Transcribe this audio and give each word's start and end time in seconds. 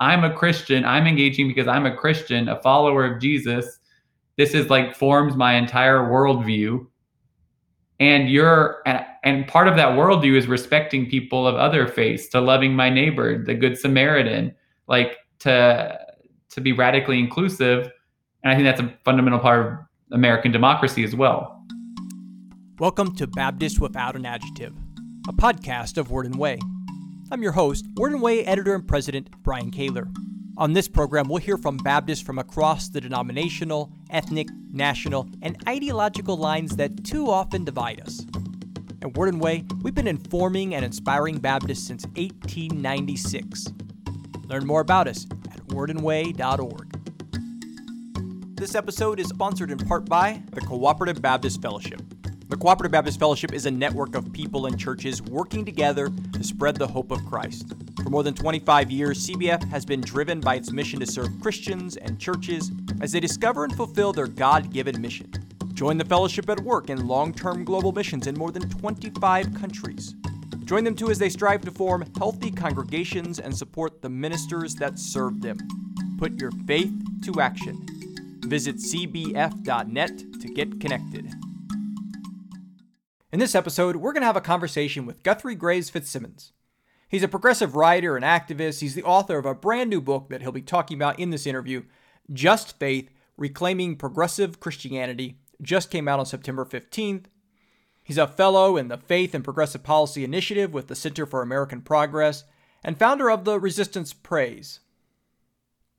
I'm 0.00 0.24
a 0.24 0.32
Christian. 0.32 0.84
I'm 0.84 1.06
engaging 1.06 1.46
because 1.46 1.68
I'm 1.68 1.86
a 1.86 1.94
Christian, 1.94 2.48
a 2.48 2.60
follower 2.62 3.04
of 3.04 3.20
Jesus. 3.20 3.78
This 4.36 4.52
is 4.52 4.68
like 4.68 4.96
forms 4.96 5.36
my 5.36 5.54
entire 5.54 6.00
worldview. 6.00 6.86
And 8.00 8.28
you're, 8.28 8.82
and 9.22 9.46
part 9.46 9.68
of 9.68 9.76
that 9.76 9.96
worldview 9.96 10.36
is 10.36 10.48
respecting 10.48 11.08
people 11.08 11.46
of 11.46 11.54
other 11.54 11.86
faiths, 11.86 12.28
to 12.30 12.40
loving 12.40 12.74
my 12.74 12.90
neighbor, 12.90 13.42
the 13.42 13.54
Good 13.54 13.78
Samaritan, 13.78 14.54
like 14.88 15.18
to 15.40 15.98
to 16.50 16.60
be 16.60 16.72
radically 16.72 17.18
inclusive. 17.18 17.90
And 18.42 18.52
I 18.52 18.54
think 18.54 18.64
that's 18.64 18.80
a 18.80 18.92
fundamental 19.04 19.38
part 19.38 19.66
of 19.66 19.78
American 20.12 20.52
democracy 20.52 21.02
as 21.04 21.14
well. 21.14 21.64
Welcome 22.78 23.14
to 23.16 23.26
Baptist 23.26 23.80
Without 23.80 24.16
an 24.16 24.26
Adjective, 24.26 24.74
a 25.28 25.32
podcast 25.32 25.98
of 25.98 26.10
Word 26.10 26.26
and 26.26 26.36
Way. 26.36 26.58
I'm 27.34 27.42
your 27.42 27.50
host, 27.50 27.86
Word 27.96 28.12
and 28.12 28.22
Way 28.22 28.44
editor 28.44 28.76
and 28.76 28.86
president, 28.86 29.28
Brian 29.42 29.72
Kaylor. 29.72 30.06
On 30.56 30.72
this 30.72 30.86
program, 30.86 31.28
we'll 31.28 31.38
hear 31.38 31.58
from 31.58 31.78
Baptists 31.78 32.20
from 32.20 32.38
across 32.38 32.88
the 32.88 33.00
denominational, 33.00 33.90
ethnic, 34.08 34.46
national, 34.70 35.28
and 35.42 35.60
ideological 35.68 36.36
lines 36.36 36.76
that 36.76 37.02
too 37.02 37.28
often 37.28 37.64
divide 37.64 38.00
us. 38.02 38.24
At 39.02 39.16
Word 39.16 39.30
and 39.30 39.40
Way, 39.40 39.64
we've 39.82 39.96
been 39.96 40.06
informing 40.06 40.76
and 40.76 40.84
inspiring 40.84 41.38
Baptists 41.38 41.84
since 41.84 42.06
1896. 42.14 43.66
Learn 44.46 44.64
more 44.64 44.80
about 44.80 45.08
us 45.08 45.26
at 45.50 45.58
wordandway.org. 45.66 46.96
This 48.56 48.76
episode 48.76 49.18
is 49.18 49.26
sponsored 49.26 49.72
in 49.72 49.78
part 49.78 50.04
by 50.04 50.40
the 50.52 50.60
Cooperative 50.60 51.20
Baptist 51.20 51.60
Fellowship. 51.60 52.00
The 52.46 52.58
Cooperative 52.58 52.92
Baptist 52.92 53.18
Fellowship 53.18 53.54
is 53.54 53.64
a 53.64 53.70
network 53.70 54.14
of 54.14 54.30
people 54.32 54.66
and 54.66 54.78
churches 54.78 55.22
working 55.22 55.64
together 55.64 56.10
to 56.34 56.44
spread 56.44 56.76
the 56.76 56.86
hope 56.86 57.10
of 57.10 57.24
Christ. 57.24 57.72
For 58.02 58.10
more 58.10 58.22
than 58.22 58.34
25 58.34 58.90
years, 58.90 59.26
CBF 59.26 59.66
has 59.70 59.86
been 59.86 60.02
driven 60.02 60.40
by 60.40 60.56
its 60.56 60.70
mission 60.70 61.00
to 61.00 61.06
serve 61.06 61.40
Christians 61.40 61.96
and 61.96 62.20
churches 62.20 62.70
as 63.00 63.12
they 63.12 63.20
discover 63.20 63.64
and 63.64 63.74
fulfill 63.74 64.12
their 64.12 64.26
God 64.26 64.70
given 64.70 65.00
mission. 65.00 65.32
Join 65.72 65.96
the 65.96 66.04
fellowship 66.04 66.50
at 66.50 66.60
work 66.60 66.90
in 66.90 67.08
long 67.08 67.32
term 67.32 67.64
global 67.64 67.92
missions 67.92 68.26
in 68.26 68.36
more 68.36 68.52
than 68.52 68.68
25 68.68 69.54
countries. 69.54 70.14
Join 70.64 70.84
them 70.84 70.94
too 70.94 71.10
as 71.10 71.18
they 71.18 71.30
strive 71.30 71.62
to 71.62 71.70
form 71.70 72.04
healthy 72.18 72.50
congregations 72.50 73.40
and 73.40 73.56
support 73.56 74.02
the 74.02 74.10
ministers 74.10 74.74
that 74.76 74.98
serve 74.98 75.40
them. 75.40 75.56
Put 76.18 76.38
your 76.38 76.50
faith 76.66 76.92
to 77.24 77.40
action. 77.40 77.86
Visit 78.42 78.76
cbf.net 78.76 80.18
to 80.18 80.48
get 80.48 80.78
connected. 80.78 81.32
In 83.34 83.40
this 83.40 83.56
episode, 83.56 83.96
we're 83.96 84.12
going 84.12 84.22
to 84.22 84.28
have 84.28 84.36
a 84.36 84.40
conversation 84.40 85.06
with 85.06 85.24
Guthrie 85.24 85.56
Graves 85.56 85.90
Fitzsimmons. 85.90 86.52
He's 87.08 87.24
a 87.24 87.28
progressive 87.28 87.74
writer 87.74 88.14
and 88.14 88.24
activist. 88.24 88.78
He's 88.78 88.94
the 88.94 89.02
author 89.02 89.38
of 89.38 89.44
a 89.44 89.56
brand 89.56 89.90
new 89.90 90.00
book 90.00 90.28
that 90.28 90.40
he'll 90.40 90.52
be 90.52 90.62
talking 90.62 90.96
about 90.96 91.18
in 91.18 91.30
this 91.30 91.44
interview 91.44 91.82
Just 92.32 92.78
Faith 92.78 93.10
Reclaiming 93.36 93.96
Progressive 93.96 94.60
Christianity. 94.60 95.40
Just 95.60 95.90
came 95.90 96.06
out 96.06 96.20
on 96.20 96.26
September 96.26 96.64
15th. 96.64 97.24
He's 98.04 98.18
a 98.18 98.28
fellow 98.28 98.76
in 98.76 98.86
the 98.86 98.98
Faith 98.98 99.34
and 99.34 99.42
Progressive 99.42 99.82
Policy 99.82 100.22
Initiative 100.22 100.72
with 100.72 100.86
the 100.86 100.94
Center 100.94 101.26
for 101.26 101.42
American 101.42 101.80
Progress 101.80 102.44
and 102.84 102.96
founder 102.96 103.28
of 103.28 103.44
the 103.44 103.58
Resistance 103.58 104.12
Prayer. 104.12 104.60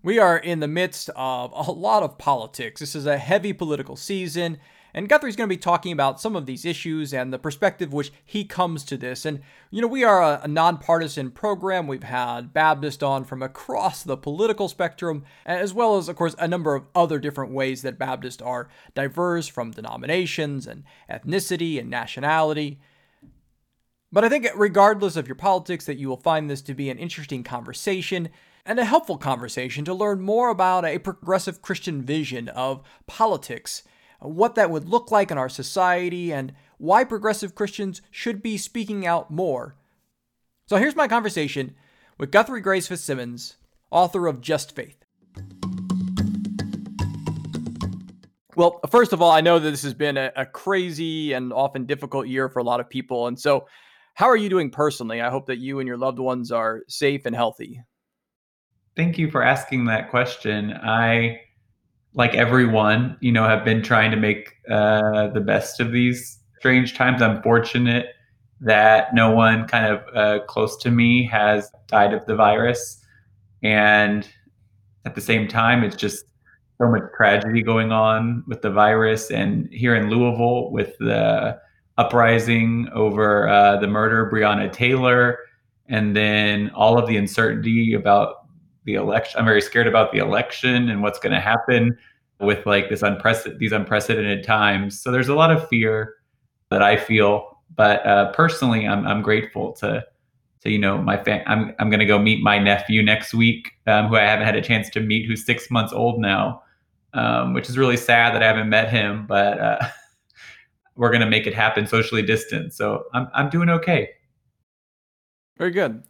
We 0.01 0.19
are 0.19 0.37
in 0.37 0.61
the 0.61 0.69
midst 0.69 1.09
of 1.17 1.51
a 1.51 1.69
lot 1.69 2.01
of 2.01 2.17
politics. 2.17 2.79
This 2.79 2.95
is 2.95 3.05
a 3.05 3.17
heavy 3.17 3.51
political 3.51 3.97
season, 3.97 4.57
and 4.95 5.09
Guthrie's 5.09 5.35
going 5.35 5.49
to 5.49 5.53
be 5.53 5.59
talking 5.59 5.91
about 5.91 6.21
some 6.21 6.37
of 6.37 6.45
these 6.45 6.63
issues 6.63 7.13
and 7.13 7.33
the 7.33 7.37
perspective 7.37 7.91
which 7.91 8.13
he 8.23 8.45
comes 8.45 8.85
to 8.85 8.95
this. 8.95 9.25
And, 9.25 9.41
you 9.69 9.81
know, 9.81 9.89
we 9.89 10.05
are 10.05 10.23
a, 10.23 10.39
a 10.43 10.47
nonpartisan 10.47 11.31
program. 11.31 11.85
We've 11.85 12.01
had 12.01 12.53
Baptist 12.53 13.03
on 13.03 13.25
from 13.25 13.43
across 13.43 14.03
the 14.03 14.15
political 14.15 14.69
spectrum, 14.69 15.25
as 15.45 15.73
well 15.73 15.97
as, 15.97 16.07
of 16.07 16.15
course, 16.15 16.33
a 16.39 16.47
number 16.47 16.75
of 16.75 16.85
other 16.95 17.19
different 17.19 17.51
ways 17.51 17.81
that 17.81 17.99
Baptists 17.99 18.41
are 18.41 18.69
diverse 18.93 19.47
from 19.47 19.71
denominations 19.71 20.65
and 20.65 20.85
ethnicity 21.11 21.77
and 21.77 21.89
nationality. 21.89 22.79
But 24.13 24.23
I 24.23 24.29
think, 24.29 24.47
regardless 24.55 25.17
of 25.17 25.27
your 25.27 25.35
politics, 25.35 25.85
that 25.87 25.97
you 25.97 26.07
will 26.07 26.15
find 26.15 26.49
this 26.49 26.61
to 26.61 26.73
be 26.73 26.89
an 26.89 26.99
interesting 26.99 27.43
conversation 27.43 28.29
and 28.65 28.79
a 28.79 28.85
helpful 28.85 29.17
conversation 29.17 29.83
to 29.83 29.93
learn 29.93 30.21
more 30.21 30.47
about 30.47 30.85
a 30.85 30.99
progressive 30.99 31.61
Christian 31.61 32.01
vision 32.01 32.47
of 32.47 32.81
politics 33.07 33.83
what 34.25 34.55
that 34.55 34.69
would 34.69 34.87
look 34.87 35.11
like 35.11 35.31
in 35.31 35.37
our 35.37 35.49
society, 35.49 36.31
and 36.31 36.53
why 36.77 37.03
progressive 37.03 37.55
Christians 37.55 38.01
should 38.11 38.41
be 38.41 38.57
speaking 38.57 39.05
out 39.05 39.31
more. 39.31 39.75
So 40.67 40.77
here's 40.77 40.95
my 40.95 41.07
conversation 41.07 41.75
with 42.17 42.31
Guthrie 42.31 42.61
Graves 42.61 42.87
Fitzsimmons, 42.87 43.57
author 43.91 44.27
of 44.27 44.41
Just 44.41 44.75
Faith. 44.75 45.05
Well, 48.55 48.79
first 48.89 49.11
of 49.11 49.21
all, 49.21 49.31
I 49.31 49.41
know 49.41 49.59
that 49.59 49.69
this 49.69 49.83
has 49.83 49.93
been 49.93 50.17
a, 50.17 50.31
a, 50.35 50.45
crazy 50.45 51.33
and 51.33 51.51
often 51.51 51.85
difficult 51.85 52.27
year 52.27 52.47
for 52.47 52.59
a 52.59 52.63
lot 52.63 52.79
of 52.79 52.89
people. 52.89 53.27
And 53.27 53.37
so, 53.37 53.67
how 54.13 54.27
are 54.27 54.37
you 54.37 54.47
doing 54.47 54.69
personally? 54.69 55.21
I 55.21 55.29
hope 55.29 55.45
that 55.47 55.57
you 55.57 55.79
and 55.79 55.87
your 55.87 55.97
loved 55.97 56.19
ones 56.19 56.53
are 56.53 56.83
safe 56.87 57.25
and 57.25 57.35
healthy. 57.35 57.81
Thank 58.95 59.17
you 59.17 59.29
for 59.29 59.43
asking 59.43 59.85
that 59.85 60.09
question. 60.09 60.71
I 60.71 61.41
like 62.15 62.33
everyone, 62.33 63.17
you 63.19 63.31
know, 63.31 63.47
have 63.47 63.65
been 63.65 63.83
trying 63.83 64.09
to 64.09 64.17
make 64.17 64.53
uh, 64.71 65.27
the 65.27 65.41
best 65.41 65.79
of 65.79 65.91
these 65.91 66.39
strange 66.57 66.95
times. 66.95 67.21
I'm 67.21 67.43
fortunate 67.43 68.07
that 68.61 69.13
no 69.13 69.31
one 69.31 69.67
kind 69.67 69.93
of 69.93 70.15
uh, 70.15 70.43
close 70.45 70.77
to 70.77 70.91
me 70.91 71.27
has 71.27 71.69
died 71.87 72.13
of 72.13 72.25
the 72.25 72.35
virus. 72.35 73.03
And 73.63 74.27
at 75.05 75.13
the 75.13 75.21
same 75.21 75.47
time, 75.47 75.83
it's 75.83 75.95
just 75.95 76.25
so 76.77 76.87
much 76.87 77.03
tragedy 77.15 77.61
going 77.61 77.91
on 77.91 78.43
with 78.47 78.61
the 78.61 78.71
virus. 78.71 79.29
And 79.29 79.67
here 79.71 79.95
in 79.95 80.09
Louisville, 80.09 80.71
with 80.71 80.97
the 80.99 81.59
uprising 81.97 82.87
over 82.93 83.47
uh, 83.49 83.77
the 83.77 83.87
murder 83.87 84.25
of 84.25 84.33
Breonna 84.33 84.71
Taylor, 84.71 85.39
and 85.87 86.15
then 86.15 86.71
all 86.71 86.97
of 86.97 87.07
the 87.07 87.17
uncertainty 87.17 87.93
about 87.93 88.44
the 88.85 88.95
election. 88.95 89.39
I'm 89.39 89.45
very 89.45 89.61
scared 89.61 89.87
about 89.87 90.11
the 90.11 90.19
election 90.19 90.89
and 90.89 91.01
what's 91.01 91.19
going 91.19 91.33
to 91.33 91.39
happen 91.39 91.97
with 92.39 92.65
like 92.65 92.89
this 92.89 93.01
unprecedented 93.01 93.59
these 93.59 93.71
unprecedented 93.71 94.43
times. 94.43 94.99
So 94.99 95.11
there's 95.11 95.27
a 95.27 95.35
lot 95.35 95.51
of 95.51 95.67
fear 95.67 96.15
that 96.69 96.81
I 96.81 96.97
feel, 96.97 97.59
but 97.75 98.05
uh, 98.05 98.31
personally, 98.33 98.87
I'm 98.87 99.05
I'm 99.05 99.21
grateful 99.21 99.73
to 99.73 100.05
to 100.61 100.69
you 100.69 100.79
know 100.79 100.97
my 100.97 101.21
fam- 101.23 101.43
I'm 101.47 101.75
I'm 101.79 101.89
going 101.89 101.99
to 101.99 102.05
go 102.05 102.19
meet 102.19 102.43
my 102.43 102.59
nephew 102.59 103.03
next 103.03 103.33
week, 103.33 103.71
um, 103.87 104.07
who 104.07 104.15
I 104.15 104.21
haven't 104.21 104.45
had 104.45 104.55
a 104.55 104.61
chance 104.61 104.89
to 104.91 104.99
meet, 104.99 105.27
who's 105.27 105.45
six 105.45 105.69
months 105.69 105.93
old 105.93 106.19
now, 106.19 106.63
um, 107.13 107.53
which 107.53 107.69
is 107.69 107.77
really 107.77 107.97
sad 107.97 108.33
that 108.33 108.43
I 108.43 108.47
haven't 108.47 108.69
met 108.69 108.89
him, 108.89 109.25
but. 109.27 109.59
Uh, 109.59 109.87
we're 110.95 111.09
going 111.09 111.21
to 111.21 111.29
make 111.29 111.45
it 111.45 111.53
happen 111.53 111.85
socially 111.85 112.21
distant. 112.21 112.73
So 112.73 113.05
I'm, 113.13 113.27
I'm 113.33 113.49
doing 113.49 113.69
okay. 113.69 114.11
Very 115.57 115.71
good. 115.71 116.03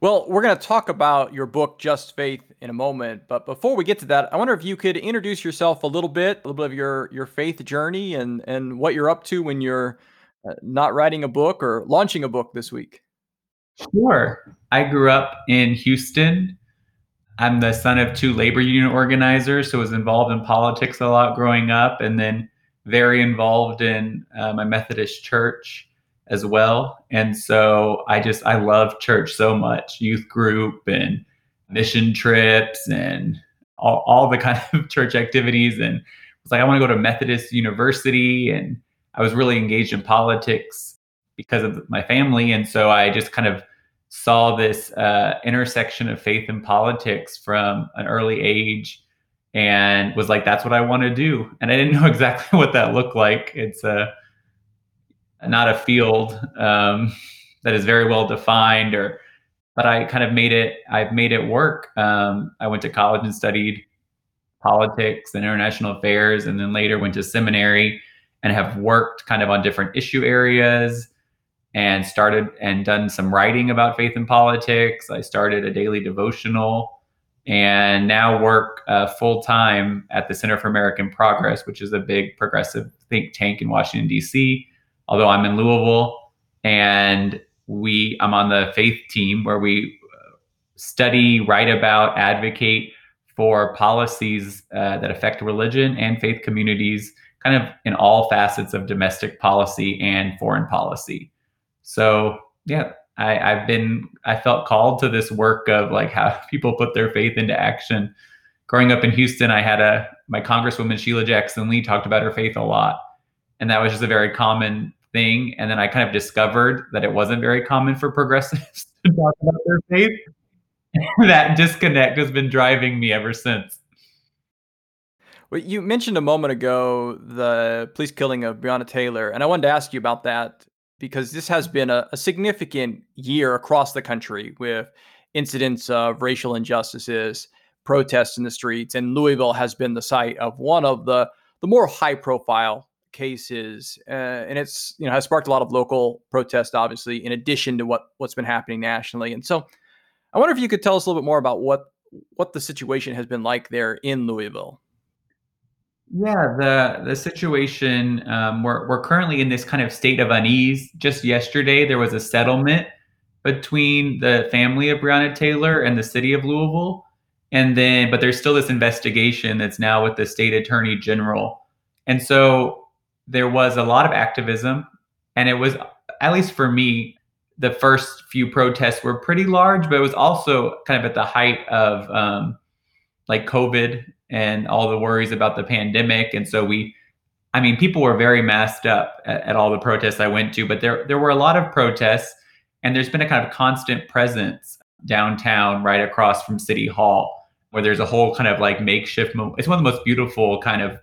Well, 0.00 0.26
we're 0.28 0.42
going 0.42 0.56
to 0.56 0.62
talk 0.62 0.88
about 0.88 1.32
your 1.32 1.46
book, 1.46 1.78
Just 1.78 2.16
Faith, 2.16 2.42
in 2.60 2.68
a 2.68 2.72
moment. 2.72 3.22
But 3.28 3.46
before 3.46 3.76
we 3.76 3.84
get 3.84 3.98
to 4.00 4.06
that, 4.06 4.32
I 4.32 4.36
wonder 4.36 4.52
if 4.52 4.64
you 4.64 4.76
could 4.76 4.96
introduce 4.96 5.44
yourself 5.44 5.82
a 5.82 5.86
little 5.86 6.08
bit, 6.08 6.38
a 6.44 6.48
little 6.48 6.54
bit 6.54 6.66
of 6.66 6.74
your 6.74 7.08
your 7.12 7.26
faith 7.26 7.64
journey, 7.64 8.14
and 8.14 8.42
and 8.46 8.78
what 8.78 8.94
you're 8.94 9.08
up 9.08 9.24
to 9.24 9.42
when 9.42 9.60
you're 9.60 9.98
uh, 10.48 10.54
not 10.62 10.94
writing 10.94 11.24
a 11.24 11.28
book 11.28 11.62
or 11.62 11.84
launching 11.86 12.24
a 12.24 12.28
book 12.28 12.52
this 12.52 12.70
week. 12.70 13.02
Sure. 13.92 14.56
I 14.70 14.84
grew 14.84 15.10
up 15.10 15.38
in 15.48 15.74
Houston. 15.74 16.58
I'm 17.38 17.60
the 17.60 17.72
son 17.72 17.98
of 17.98 18.14
two 18.14 18.32
labor 18.32 18.60
union 18.60 18.92
organizers, 18.92 19.70
so 19.70 19.78
was 19.78 19.92
involved 19.92 20.32
in 20.32 20.44
politics 20.44 21.00
a 21.00 21.08
lot 21.08 21.34
growing 21.34 21.70
up, 21.70 22.00
and 22.00 22.18
then 22.18 22.48
very 22.86 23.22
involved 23.22 23.80
in 23.80 24.24
uh, 24.38 24.52
my 24.52 24.64
Methodist 24.64 25.24
church 25.24 25.88
as 26.28 26.44
well. 26.44 27.04
And 27.10 27.36
so 27.36 28.04
I 28.08 28.20
just 28.20 28.44
I 28.46 28.56
love 28.56 28.98
church 29.00 29.34
so 29.34 29.56
much, 29.56 30.00
youth 30.00 30.28
group 30.28 30.82
and 30.86 31.24
mission 31.68 32.14
trips 32.14 32.88
and 32.88 33.36
all, 33.78 34.02
all 34.06 34.28
the 34.28 34.38
kind 34.38 34.60
of 34.72 34.88
church 34.88 35.14
activities. 35.14 35.78
And 35.78 36.02
it's 36.42 36.52
like 36.52 36.60
I 36.60 36.64
want 36.64 36.80
to 36.80 36.86
go 36.86 36.92
to 36.92 36.98
Methodist 36.98 37.52
University, 37.52 38.50
and 38.50 38.76
I 39.14 39.22
was 39.22 39.34
really 39.34 39.56
engaged 39.56 39.92
in 39.92 40.02
politics 40.02 40.98
because 41.36 41.62
of 41.62 41.88
my 41.88 42.02
family. 42.02 42.52
And 42.52 42.68
so 42.68 42.90
I 42.90 43.10
just 43.10 43.32
kind 43.32 43.48
of 43.48 43.62
saw 44.08 44.54
this 44.54 44.92
uh, 44.92 45.38
intersection 45.44 46.08
of 46.08 46.20
faith 46.20 46.48
and 46.48 46.62
politics 46.62 47.36
from 47.36 47.88
an 47.96 48.06
early 48.06 48.40
age 48.40 49.04
and 49.54 50.14
was 50.16 50.28
like 50.28 50.44
that's 50.44 50.64
what 50.64 50.72
i 50.72 50.80
want 50.80 51.02
to 51.02 51.14
do 51.14 51.48
and 51.60 51.70
i 51.70 51.76
didn't 51.76 51.94
know 52.00 52.06
exactly 52.06 52.58
what 52.58 52.72
that 52.72 52.92
looked 52.92 53.16
like 53.16 53.52
it's 53.54 53.84
a 53.84 54.12
not 55.48 55.68
a 55.68 55.74
field 55.74 56.38
um, 56.56 57.14
that 57.62 57.74
is 57.74 57.84
very 57.84 58.08
well 58.08 58.26
defined 58.26 58.94
or 58.94 59.20
but 59.76 59.86
I 59.86 60.04
kind 60.04 60.22
of 60.22 60.32
made 60.32 60.52
it 60.52 60.78
I've 60.90 61.12
made 61.12 61.32
it 61.32 61.46
work. 61.46 61.88
Um, 61.96 62.54
I 62.60 62.66
went 62.66 62.82
to 62.82 62.90
college 62.90 63.22
and 63.24 63.34
studied 63.34 63.84
politics 64.60 65.34
and 65.34 65.44
international 65.44 65.98
affairs 65.98 66.46
and 66.46 66.58
then 66.58 66.72
later 66.72 66.98
went 66.98 67.14
to 67.14 67.22
seminary 67.22 68.00
and 68.42 68.52
have 68.52 68.76
worked 68.76 69.26
kind 69.26 69.42
of 69.42 69.50
on 69.50 69.62
different 69.62 69.94
issue 69.96 70.24
areas 70.24 71.08
and 71.74 72.06
started 72.06 72.48
and 72.60 72.84
done 72.84 73.10
some 73.10 73.34
writing 73.34 73.70
about 73.70 73.96
faith 73.96 74.12
and 74.14 74.28
politics. 74.28 75.10
I 75.10 75.20
started 75.20 75.64
a 75.64 75.72
daily 75.72 76.00
devotional 76.00 77.02
and 77.46 78.08
now 78.08 78.40
work 78.42 78.82
uh, 78.88 79.06
full 79.06 79.42
time 79.42 80.06
at 80.10 80.28
the 80.28 80.34
Center 80.34 80.56
for 80.56 80.68
American 80.68 81.10
Progress, 81.10 81.66
which 81.66 81.82
is 81.82 81.92
a 81.92 81.98
big 81.98 82.36
progressive 82.36 82.90
think 83.10 83.34
tank 83.34 83.60
in 83.60 83.68
Washington 83.68 84.08
D.C. 84.08 84.66
Although 85.08 85.28
I'm 85.28 85.44
in 85.44 85.56
Louisville, 85.56 86.32
and 86.62 87.40
we 87.66 88.16
I'm 88.20 88.34
on 88.34 88.50
the 88.50 88.72
faith 88.74 89.00
team 89.10 89.44
where 89.44 89.58
we 89.58 89.98
uh, 90.14 90.36
study, 90.76 91.40
write 91.40 91.68
about, 91.68 92.16
advocate 92.18 92.92
for 93.36 93.74
policies 93.74 94.62
uh, 94.74 94.98
that 94.98 95.10
affect 95.10 95.42
religion 95.42 95.96
and 95.96 96.20
faith 96.20 96.42
communities, 96.42 97.12
kind 97.42 97.60
of 97.60 97.68
in 97.84 97.94
all 97.94 98.28
facets 98.30 98.74
of 98.74 98.86
domestic 98.86 99.40
policy 99.40 100.00
and 100.00 100.38
foreign 100.38 100.66
policy. 100.68 101.32
So 101.82 102.38
yeah, 102.64 102.92
I, 103.16 103.38
I've 103.38 103.66
been 103.66 104.08
I 104.24 104.36
felt 104.36 104.66
called 104.66 104.98
to 105.00 105.08
this 105.08 105.30
work 105.30 105.68
of 105.68 105.92
like 105.92 106.10
how 106.10 106.40
people 106.50 106.74
put 106.74 106.94
their 106.94 107.10
faith 107.10 107.36
into 107.36 107.58
action. 107.58 108.14
Growing 108.66 108.92
up 108.92 109.04
in 109.04 109.10
Houston, 109.10 109.50
I 109.50 109.60
had 109.60 109.80
a 109.80 110.08
my 110.26 110.40
Congresswoman 110.40 110.98
Sheila 110.98 111.24
Jackson 111.24 111.68
Lee 111.68 111.82
talked 111.82 112.06
about 112.06 112.22
her 112.22 112.32
faith 112.32 112.56
a 112.56 112.62
lot, 112.62 112.98
and 113.60 113.68
that 113.70 113.82
was 113.82 113.92
just 113.92 114.02
a 114.02 114.08
very 114.08 114.30
common 114.30 114.93
thing. 115.14 115.54
And 115.56 115.70
then 115.70 115.78
I 115.78 115.86
kind 115.86 116.06
of 116.06 116.12
discovered 116.12 116.88
that 116.92 117.04
it 117.04 117.12
wasn't 117.14 117.40
very 117.40 117.64
common 117.64 117.94
for 117.94 118.12
progressives 118.12 118.86
to 119.06 119.12
talk 119.12 119.34
about 119.40 119.60
their 119.64 119.80
faith. 119.88 120.18
that 121.26 121.56
disconnect 121.56 122.18
has 122.18 122.30
been 122.30 122.50
driving 122.50 123.00
me 123.00 123.12
ever 123.12 123.32
since. 123.32 123.78
Well, 125.50 125.60
you 125.60 125.80
mentioned 125.80 126.18
a 126.18 126.20
moment 126.20 126.52
ago 126.52 127.14
the 127.14 127.90
police 127.94 128.10
killing 128.10 128.44
of 128.44 128.58
Breonna 128.58 128.86
Taylor, 128.86 129.30
and 129.30 129.42
I 129.42 129.46
wanted 129.46 129.62
to 129.62 129.68
ask 129.68 129.92
you 129.92 129.98
about 129.98 130.24
that 130.24 130.66
because 130.98 131.32
this 131.32 131.48
has 131.48 131.68
been 131.68 131.90
a, 131.90 132.08
a 132.12 132.16
significant 132.16 133.02
year 133.16 133.54
across 133.54 133.92
the 133.92 134.02
country 134.02 134.54
with 134.58 134.90
incidents 135.34 135.90
of 135.90 136.22
racial 136.22 136.54
injustices, 136.54 137.48
protests 137.84 138.38
in 138.38 138.44
the 138.44 138.50
streets, 138.50 138.94
and 138.94 139.14
Louisville 139.14 139.52
has 139.52 139.74
been 139.74 139.94
the 139.94 140.02
site 140.02 140.38
of 140.38 140.58
one 140.58 140.84
of 140.84 141.06
the 141.06 141.28
the 141.60 141.66
more 141.66 141.86
high 141.86 142.14
profile 142.14 142.88
cases, 143.14 143.98
uh, 144.08 144.12
and 144.12 144.58
it's 144.58 144.94
you 144.98 145.06
know 145.06 145.12
has 145.12 145.24
sparked 145.24 145.46
a 145.46 145.50
lot 145.50 145.62
of 145.62 145.72
local 145.72 146.20
protest, 146.30 146.74
obviously, 146.74 147.24
in 147.24 147.32
addition 147.32 147.78
to 147.78 147.86
what 147.86 148.02
what's 148.18 148.34
been 148.34 148.44
happening 148.44 148.80
nationally. 148.80 149.32
And 149.32 149.44
so, 149.44 149.66
I 150.34 150.38
wonder 150.38 150.52
if 150.52 150.60
you 150.60 150.68
could 150.68 150.82
tell 150.82 150.96
us 150.96 151.06
a 151.06 151.08
little 151.08 151.22
bit 151.22 151.26
more 151.26 151.38
about 151.38 151.62
what 151.62 151.84
what 152.34 152.52
the 152.52 152.60
situation 152.60 153.14
has 153.14 153.24
been 153.24 153.42
like 153.42 153.70
there 153.70 153.94
in 154.02 154.26
Louisville. 154.26 154.82
Yeah, 156.12 156.54
the 156.58 157.02
the 157.04 157.16
situation 157.16 158.28
um, 158.28 158.62
we're 158.62 158.86
we're 158.88 159.02
currently 159.02 159.40
in 159.40 159.48
this 159.48 159.64
kind 159.64 159.82
of 159.82 159.92
state 159.92 160.20
of 160.20 160.30
unease. 160.30 160.90
Just 160.98 161.24
yesterday, 161.24 161.88
there 161.88 161.98
was 161.98 162.12
a 162.12 162.20
settlement 162.20 162.86
between 163.42 164.20
the 164.20 164.48
family 164.50 164.90
of 164.90 165.00
Breonna 165.00 165.34
Taylor 165.34 165.80
and 165.80 165.98
the 165.98 166.02
city 166.02 166.32
of 166.32 166.44
Louisville, 166.44 167.04
and 167.52 167.76
then 167.76 168.10
but 168.10 168.20
there's 168.20 168.38
still 168.38 168.54
this 168.54 168.68
investigation 168.68 169.58
that's 169.58 169.78
now 169.78 170.04
with 170.04 170.16
the 170.16 170.26
state 170.26 170.52
attorney 170.52 170.96
general, 170.96 171.60
and 172.06 172.22
so 172.22 172.83
there 173.26 173.48
was 173.48 173.76
a 173.76 173.82
lot 173.82 174.06
of 174.06 174.12
activism, 174.12 174.86
and 175.36 175.48
it 175.48 175.54
was 175.54 175.76
at 176.20 176.32
least 176.32 176.52
for 176.52 176.70
me. 176.70 177.16
The 177.56 177.70
first 177.70 178.24
few 178.30 178.50
protests 178.50 179.04
were 179.04 179.14
pretty 179.14 179.44
large, 179.44 179.88
but 179.88 179.94
it 179.94 180.00
was 180.00 180.12
also 180.12 180.78
kind 180.88 180.98
of 180.98 181.08
at 181.08 181.14
the 181.14 181.24
height 181.24 181.60
of 181.68 182.10
um, 182.10 182.58
like 183.28 183.46
COVID 183.46 184.04
and 184.30 184.66
all 184.66 184.90
the 184.90 184.98
worries 184.98 185.30
about 185.30 185.56
the 185.56 185.62
pandemic. 185.62 186.34
And 186.34 186.48
so 186.48 186.64
we, 186.64 186.94
I 187.52 187.60
mean, 187.60 187.76
people 187.76 188.02
were 188.02 188.16
very 188.16 188.42
masked 188.42 188.86
up 188.86 189.20
at, 189.26 189.42
at, 189.42 189.56
all 189.56 189.70
the 189.70 189.78
protests 189.78 190.18
I 190.18 190.26
went 190.26 190.52
to, 190.54 190.66
but 190.66 190.80
there 190.80 191.04
there 191.06 191.18
were 191.18 191.30
a 191.30 191.36
lot 191.36 191.56
of 191.56 191.72
protests, 191.72 192.34
and 192.82 192.94
there's 192.94 193.08
been 193.08 193.20
a 193.20 193.28
kind 193.28 193.46
of 193.46 193.52
constant 193.52 194.08
presence 194.08 194.78
downtown, 195.04 195.84
right 195.84 196.00
across 196.00 196.42
from 196.44 196.58
City 196.58 196.86
Hall, 196.86 197.52
where 197.70 197.82
there's 197.82 198.00
a 198.00 198.06
whole 198.06 198.34
kind 198.34 198.48
of 198.48 198.58
like 198.58 198.80
makeshift. 198.80 199.34
Mo- 199.34 199.54
it's 199.58 199.68
one 199.68 199.78
of 199.78 199.84
the 199.84 199.90
most 199.90 200.04
beautiful 200.04 200.60
kind 200.60 200.82
of. 200.82 200.98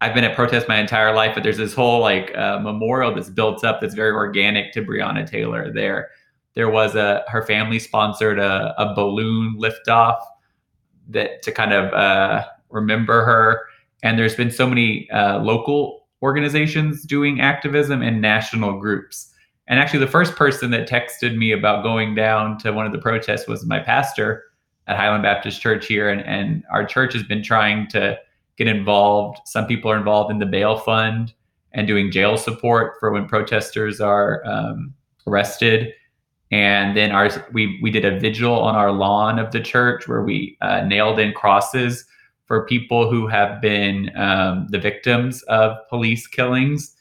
I've 0.00 0.14
been 0.14 0.24
at 0.24 0.36
protests 0.36 0.68
my 0.68 0.78
entire 0.78 1.12
life, 1.12 1.34
but 1.34 1.42
there's 1.42 1.56
this 1.56 1.74
whole 1.74 2.00
like 2.00 2.36
uh, 2.36 2.60
memorial 2.60 3.14
that's 3.14 3.30
built 3.30 3.64
up 3.64 3.80
that's 3.80 3.94
very 3.94 4.12
organic 4.12 4.72
to 4.72 4.82
Breonna 4.82 5.28
Taylor. 5.28 5.72
There, 5.72 6.10
there 6.54 6.68
was 6.68 6.94
a 6.94 7.24
her 7.28 7.42
family 7.42 7.78
sponsored 7.78 8.38
a, 8.38 8.74
a 8.80 8.94
balloon 8.94 9.58
liftoff 9.58 10.18
that 11.08 11.42
to 11.42 11.52
kind 11.52 11.72
of 11.72 11.92
uh, 11.92 12.44
remember 12.70 13.24
her. 13.24 13.62
And 14.02 14.18
there's 14.18 14.36
been 14.36 14.50
so 14.50 14.66
many 14.66 15.10
uh, 15.10 15.40
local 15.40 16.06
organizations 16.22 17.02
doing 17.02 17.40
activism 17.40 18.02
and 18.02 18.20
national 18.20 18.78
groups. 18.78 19.32
And 19.66 19.78
actually, 19.78 20.00
the 20.00 20.06
first 20.06 20.36
person 20.36 20.70
that 20.70 20.88
texted 20.88 21.36
me 21.36 21.52
about 21.52 21.82
going 21.82 22.14
down 22.14 22.58
to 22.58 22.72
one 22.72 22.86
of 22.86 22.92
the 22.92 22.98
protests 22.98 23.46
was 23.46 23.66
my 23.66 23.80
pastor 23.80 24.44
at 24.86 24.96
Highland 24.96 25.22
Baptist 25.22 25.60
Church 25.60 25.86
here. 25.86 26.08
And, 26.08 26.22
and 26.22 26.64
our 26.72 26.86
church 26.86 27.12
has 27.14 27.22
been 27.22 27.42
trying 27.42 27.88
to 27.88 28.18
get 28.58 28.66
involved. 28.66 29.38
Some 29.46 29.66
people 29.66 29.90
are 29.90 29.96
involved 29.96 30.30
in 30.30 30.38
the 30.38 30.46
bail 30.46 30.76
fund 30.76 31.32
and 31.72 31.86
doing 31.86 32.10
jail 32.10 32.36
support 32.36 32.94
for 32.98 33.12
when 33.12 33.26
protesters 33.26 34.00
are 34.00 34.42
um, 34.44 34.92
arrested. 35.26 35.92
And 36.50 36.96
then 36.96 37.12
our 37.12 37.30
we 37.52 37.78
we 37.82 37.90
did 37.90 38.04
a 38.04 38.18
vigil 38.18 38.58
on 38.58 38.74
our 38.74 38.90
lawn 38.90 39.38
of 39.38 39.52
the 39.52 39.60
church 39.60 40.08
where 40.08 40.22
we 40.22 40.56
uh, 40.60 40.80
nailed 40.82 41.18
in 41.18 41.32
crosses 41.32 42.04
for 42.46 42.66
people 42.66 43.10
who 43.10 43.26
have 43.26 43.60
been 43.60 44.10
um, 44.16 44.66
the 44.70 44.78
victims 44.78 45.42
of 45.44 45.76
police 45.88 46.26
killings. 46.26 46.96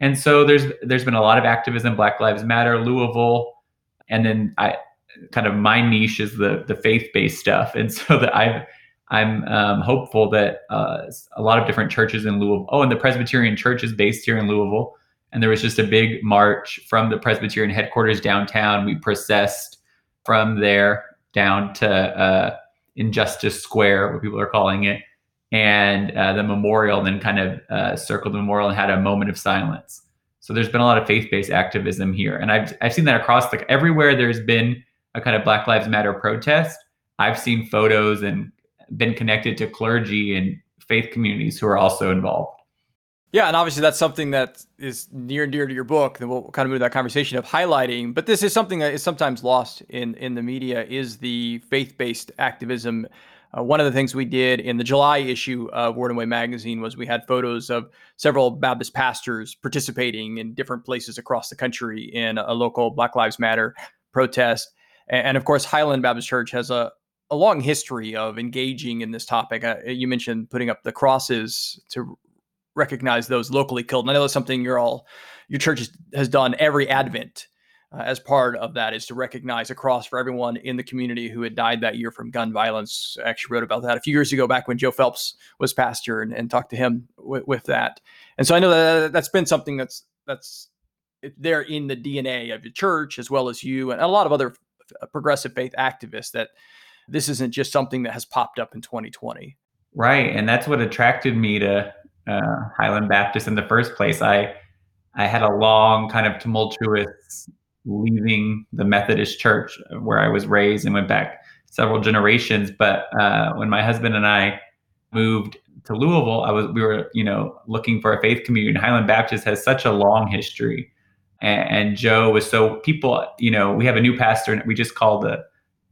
And 0.00 0.18
so 0.18 0.44
there's 0.44 0.64
there's 0.82 1.04
been 1.04 1.14
a 1.14 1.20
lot 1.20 1.38
of 1.38 1.44
activism 1.44 1.94
black 1.94 2.20
lives 2.20 2.42
matter 2.42 2.82
louisville 2.82 3.52
and 4.08 4.24
then 4.24 4.54
i 4.58 4.76
kind 5.32 5.46
of 5.46 5.54
my 5.54 5.86
niche 5.86 6.20
is 6.20 6.36
the 6.36 6.64
the 6.66 6.74
faith-based 6.74 7.38
stuff. 7.38 7.74
And 7.74 7.92
so 7.92 8.18
that 8.18 8.34
i've 8.34 8.62
i'm 9.10 9.44
um, 9.44 9.80
hopeful 9.80 10.28
that 10.30 10.62
uh, 10.70 11.02
a 11.36 11.42
lot 11.42 11.58
of 11.58 11.66
different 11.66 11.90
churches 11.90 12.26
in 12.26 12.38
louisville 12.38 12.66
oh 12.70 12.82
and 12.82 12.90
the 12.90 12.96
presbyterian 12.96 13.56
church 13.56 13.82
is 13.84 13.92
based 13.92 14.24
here 14.24 14.38
in 14.38 14.46
louisville 14.48 14.96
and 15.32 15.42
there 15.42 15.50
was 15.50 15.60
just 15.60 15.78
a 15.78 15.84
big 15.84 16.22
march 16.22 16.80
from 16.88 17.10
the 17.10 17.18
Presbyterian 17.18 17.70
headquarters 17.70 18.22
downtown. 18.22 18.86
We 18.86 18.94
processed 18.94 19.78
from 20.24 20.60
there 20.60 21.16
down 21.34 21.74
to 21.74 21.88
uh, 21.88 22.56
Injustice 22.96 23.62
Square, 23.62 24.12
what 24.12 24.22
people 24.22 24.40
are 24.40 24.46
calling 24.46 24.84
it, 24.84 25.02
and 25.52 26.10
uh, 26.12 26.32
the 26.32 26.42
memorial, 26.42 26.98
and 26.98 27.06
then 27.06 27.20
kind 27.20 27.38
of 27.38 27.60
uh, 27.68 27.96
circled 27.96 28.32
the 28.32 28.38
memorial 28.38 28.68
and 28.68 28.76
had 28.78 28.88
a 28.88 28.98
moment 28.98 29.30
of 29.30 29.38
silence. 29.38 30.02
So 30.40 30.54
there's 30.54 30.68
been 30.68 30.80
a 30.80 30.86
lot 30.86 30.96
of 30.96 31.06
faith-based 31.06 31.50
activism 31.50 32.14
here, 32.14 32.38
and 32.38 32.50
I've 32.50 32.74
I've 32.80 32.94
seen 32.94 33.04
that 33.04 33.20
across 33.20 33.50
the 33.50 33.70
everywhere. 33.70 34.16
There's 34.16 34.40
been 34.40 34.82
a 35.14 35.20
kind 35.20 35.36
of 35.36 35.44
Black 35.44 35.66
Lives 35.66 35.88
Matter 35.88 36.14
protest. 36.14 36.78
I've 37.18 37.38
seen 37.38 37.66
photos 37.66 38.22
and 38.22 38.52
been 38.96 39.14
connected 39.14 39.56
to 39.58 39.66
clergy 39.66 40.36
and 40.36 40.56
faith 40.80 41.10
communities 41.12 41.58
who 41.58 41.66
are 41.66 41.76
also 41.76 42.10
involved. 42.10 42.56
Yeah, 43.32 43.48
and 43.48 43.56
obviously 43.56 43.82
that's 43.82 43.98
something 43.98 44.30
that 44.30 44.64
is 44.78 45.08
near 45.12 45.42
and 45.42 45.52
dear 45.52 45.66
to 45.66 45.74
your 45.74 45.84
book. 45.84 46.18
Then 46.18 46.28
we'll 46.28 46.50
kind 46.52 46.64
of 46.64 46.70
move 46.70 46.80
that 46.80 46.92
conversation 46.92 47.36
of 47.36 47.44
highlighting. 47.44 48.14
But 48.14 48.26
this 48.26 48.42
is 48.42 48.52
something 48.52 48.78
that 48.78 48.94
is 48.94 49.02
sometimes 49.02 49.44
lost 49.44 49.82
in 49.88 50.14
in 50.14 50.34
the 50.34 50.42
media 50.42 50.84
is 50.84 51.18
the 51.18 51.58
faith 51.68 51.98
based 51.98 52.32
activism. 52.38 53.06
Uh, 53.56 53.62
one 53.62 53.80
of 53.80 53.86
the 53.86 53.92
things 53.92 54.14
we 54.14 54.24
did 54.24 54.60
in 54.60 54.76
the 54.76 54.84
July 54.84 55.18
issue 55.18 55.68
of 55.72 55.96
Word 55.96 56.10
and 56.10 56.18
Way 56.18 56.24
magazine 56.24 56.80
was 56.80 56.96
we 56.96 57.06
had 57.06 57.26
photos 57.26 57.68
of 57.68 57.90
several 58.16 58.50
Baptist 58.50 58.94
pastors 58.94 59.54
participating 59.54 60.38
in 60.38 60.54
different 60.54 60.84
places 60.84 61.18
across 61.18 61.48
the 61.48 61.56
country 61.56 62.04
in 62.04 62.38
a 62.38 62.54
local 62.54 62.90
Black 62.90 63.16
Lives 63.16 63.38
Matter 63.38 63.74
protest. 64.12 64.70
And, 65.08 65.28
and 65.28 65.36
of 65.36 65.44
course, 65.44 65.64
Highland 65.64 66.02
Baptist 66.02 66.28
Church 66.28 66.50
has 66.52 66.70
a, 66.70 66.92
a 67.30 67.36
long 67.36 67.60
history 67.60 68.14
of 68.14 68.38
engaging 68.38 69.00
in 69.00 69.10
this 69.10 69.24
topic. 69.24 69.64
Uh, 69.64 69.76
you 69.86 70.06
mentioned 70.06 70.50
putting 70.50 70.70
up 70.70 70.82
the 70.82 70.92
crosses 70.92 71.80
to 71.90 72.18
recognize 72.74 73.26
those 73.26 73.50
locally 73.50 73.82
killed. 73.82 74.04
And 74.04 74.10
I 74.10 74.14
know 74.14 74.20
that's 74.20 74.32
something 74.32 74.62
your 74.62 74.78
all 74.78 75.06
your 75.48 75.58
church 75.58 75.88
has 76.14 76.28
done 76.28 76.54
every 76.58 76.88
Advent 76.88 77.48
uh, 77.92 78.02
as 78.02 78.18
part 78.18 78.56
of 78.56 78.74
that 78.74 78.94
is 78.94 79.06
to 79.06 79.14
recognize 79.14 79.70
a 79.70 79.74
cross 79.74 80.06
for 80.06 80.18
everyone 80.18 80.56
in 80.56 80.76
the 80.76 80.82
community 80.82 81.28
who 81.28 81.42
had 81.42 81.54
died 81.54 81.80
that 81.80 81.96
year 81.96 82.10
from 82.10 82.30
gun 82.30 82.52
violence. 82.52 83.16
I 83.24 83.28
actually 83.28 83.54
wrote 83.54 83.64
about 83.64 83.82
that 83.82 83.96
a 83.96 84.00
few 84.00 84.12
years 84.12 84.32
ago, 84.32 84.46
back 84.46 84.66
when 84.66 84.78
Joe 84.78 84.90
Phelps 84.90 85.34
was 85.58 85.72
pastor, 85.72 86.20
and, 86.20 86.32
and 86.32 86.50
talked 86.50 86.70
to 86.70 86.76
him 86.76 87.08
with, 87.16 87.46
with 87.46 87.64
that. 87.64 88.00
And 88.38 88.46
so 88.46 88.54
I 88.54 88.58
know 88.58 88.70
that 88.70 89.12
that's 89.12 89.28
been 89.28 89.46
something 89.46 89.76
that's 89.76 90.04
that's 90.26 90.68
there 91.38 91.62
in 91.62 91.86
the 91.86 91.96
DNA 91.96 92.54
of 92.54 92.62
the 92.62 92.70
church 92.70 93.18
as 93.18 93.30
well 93.30 93.48
as 93.48 93.64
you 93.64 93.90
and 93.90 94.00
a 94.00 94.06
lot 94.06 94.26
of 94.26 94.32
other 94.32 94.54
progressive 95.12 95.52
faith 95.54 95.74
activists. 95.78 96.32
That 96.32 96.50
this 97.08 97.28
isn't 97.28 97.52
just 97.52 97.72
something 97.72 98.02
that 98.04 98.12
has 98.12 98.24
popped 98.24 98.58
up 98.58 98.74
in 98.74 98.80
2020. 98.80 99.56
Right, 99.94 100.34
and 100.34 100.48
that's 100.48 100.68
what 100.68 100.80
attracted 100.80 101.36
me 101.36 101.58
to 101.58 101.92
uh, 102.26 102.56
Highland 102.76 103.08
Baptist 103.08 103.46
in 103.46 103.54
the 103.54 103.62
first 103.62 103.94
place. 103.94 104.20
I 104.20 104.54
I 105.14 105.26
had 105.26 105.42
a 105.42 105.48
long 105.48 106.08
kind 106.10 106.26
of 106.26 106.40
tumultuous 106.40 107.48
leaving 107.86 108.66
the 108.72 108.84
Methodist 108.84 109.38
Church 109.38 109.78
where 110.00 110.18
I 110.18 110.28
was 110.28 110.46
raised 110.46 110.84
and 110.84 110.94
went 110.94 111.08
back 111.08 111.42
several 111.70 112.00
generations. 112.00 112.70
But 112.70 113.06
uh, 113.18 113.54
when 113.54 113.70
my 113.70 113.82
husband 113.82 114.14
and 114.14 114.26
I 114.26 114.60
moved 115.12 115.56
to 115.84 115.94
Louisville, 115.94 116.42
I 116.42 116.50
was 116.50 116.66
we 116.72 116.82
were 116.82 117.10
you 117.14 117.24
know 117.24 117.58
looking 117.66 118.00
for 118.00 118.12
a 118.12 118.20
faith 118.20 118.44
community. 118.44 118.76
And 118.76 118.84
Highland 118.84 119.06
Baptist 119.06 119.44
has 119.44 119.62
such 119.62 119.84
a 119.84 119.92
long 119.92 120.26
history, 120.28 120.90
and, 121.40 121.70
and 121.70 121.96
Joe 121.96 122.30
was 122.30 122.48
so 122.48 122.76
people. 122.80 123.24
You 123.38 123.50
know, 123.50 123.72
we 123.72 123.86
have 123.86 123.96
a 123.96 124.00
new 124.00 124.16
pastor, 124.16 124.52
and 124.52 124.62
we 124.66 124.74
just 124.74 124.94
called 124.94 125.22
the 125.22 125.44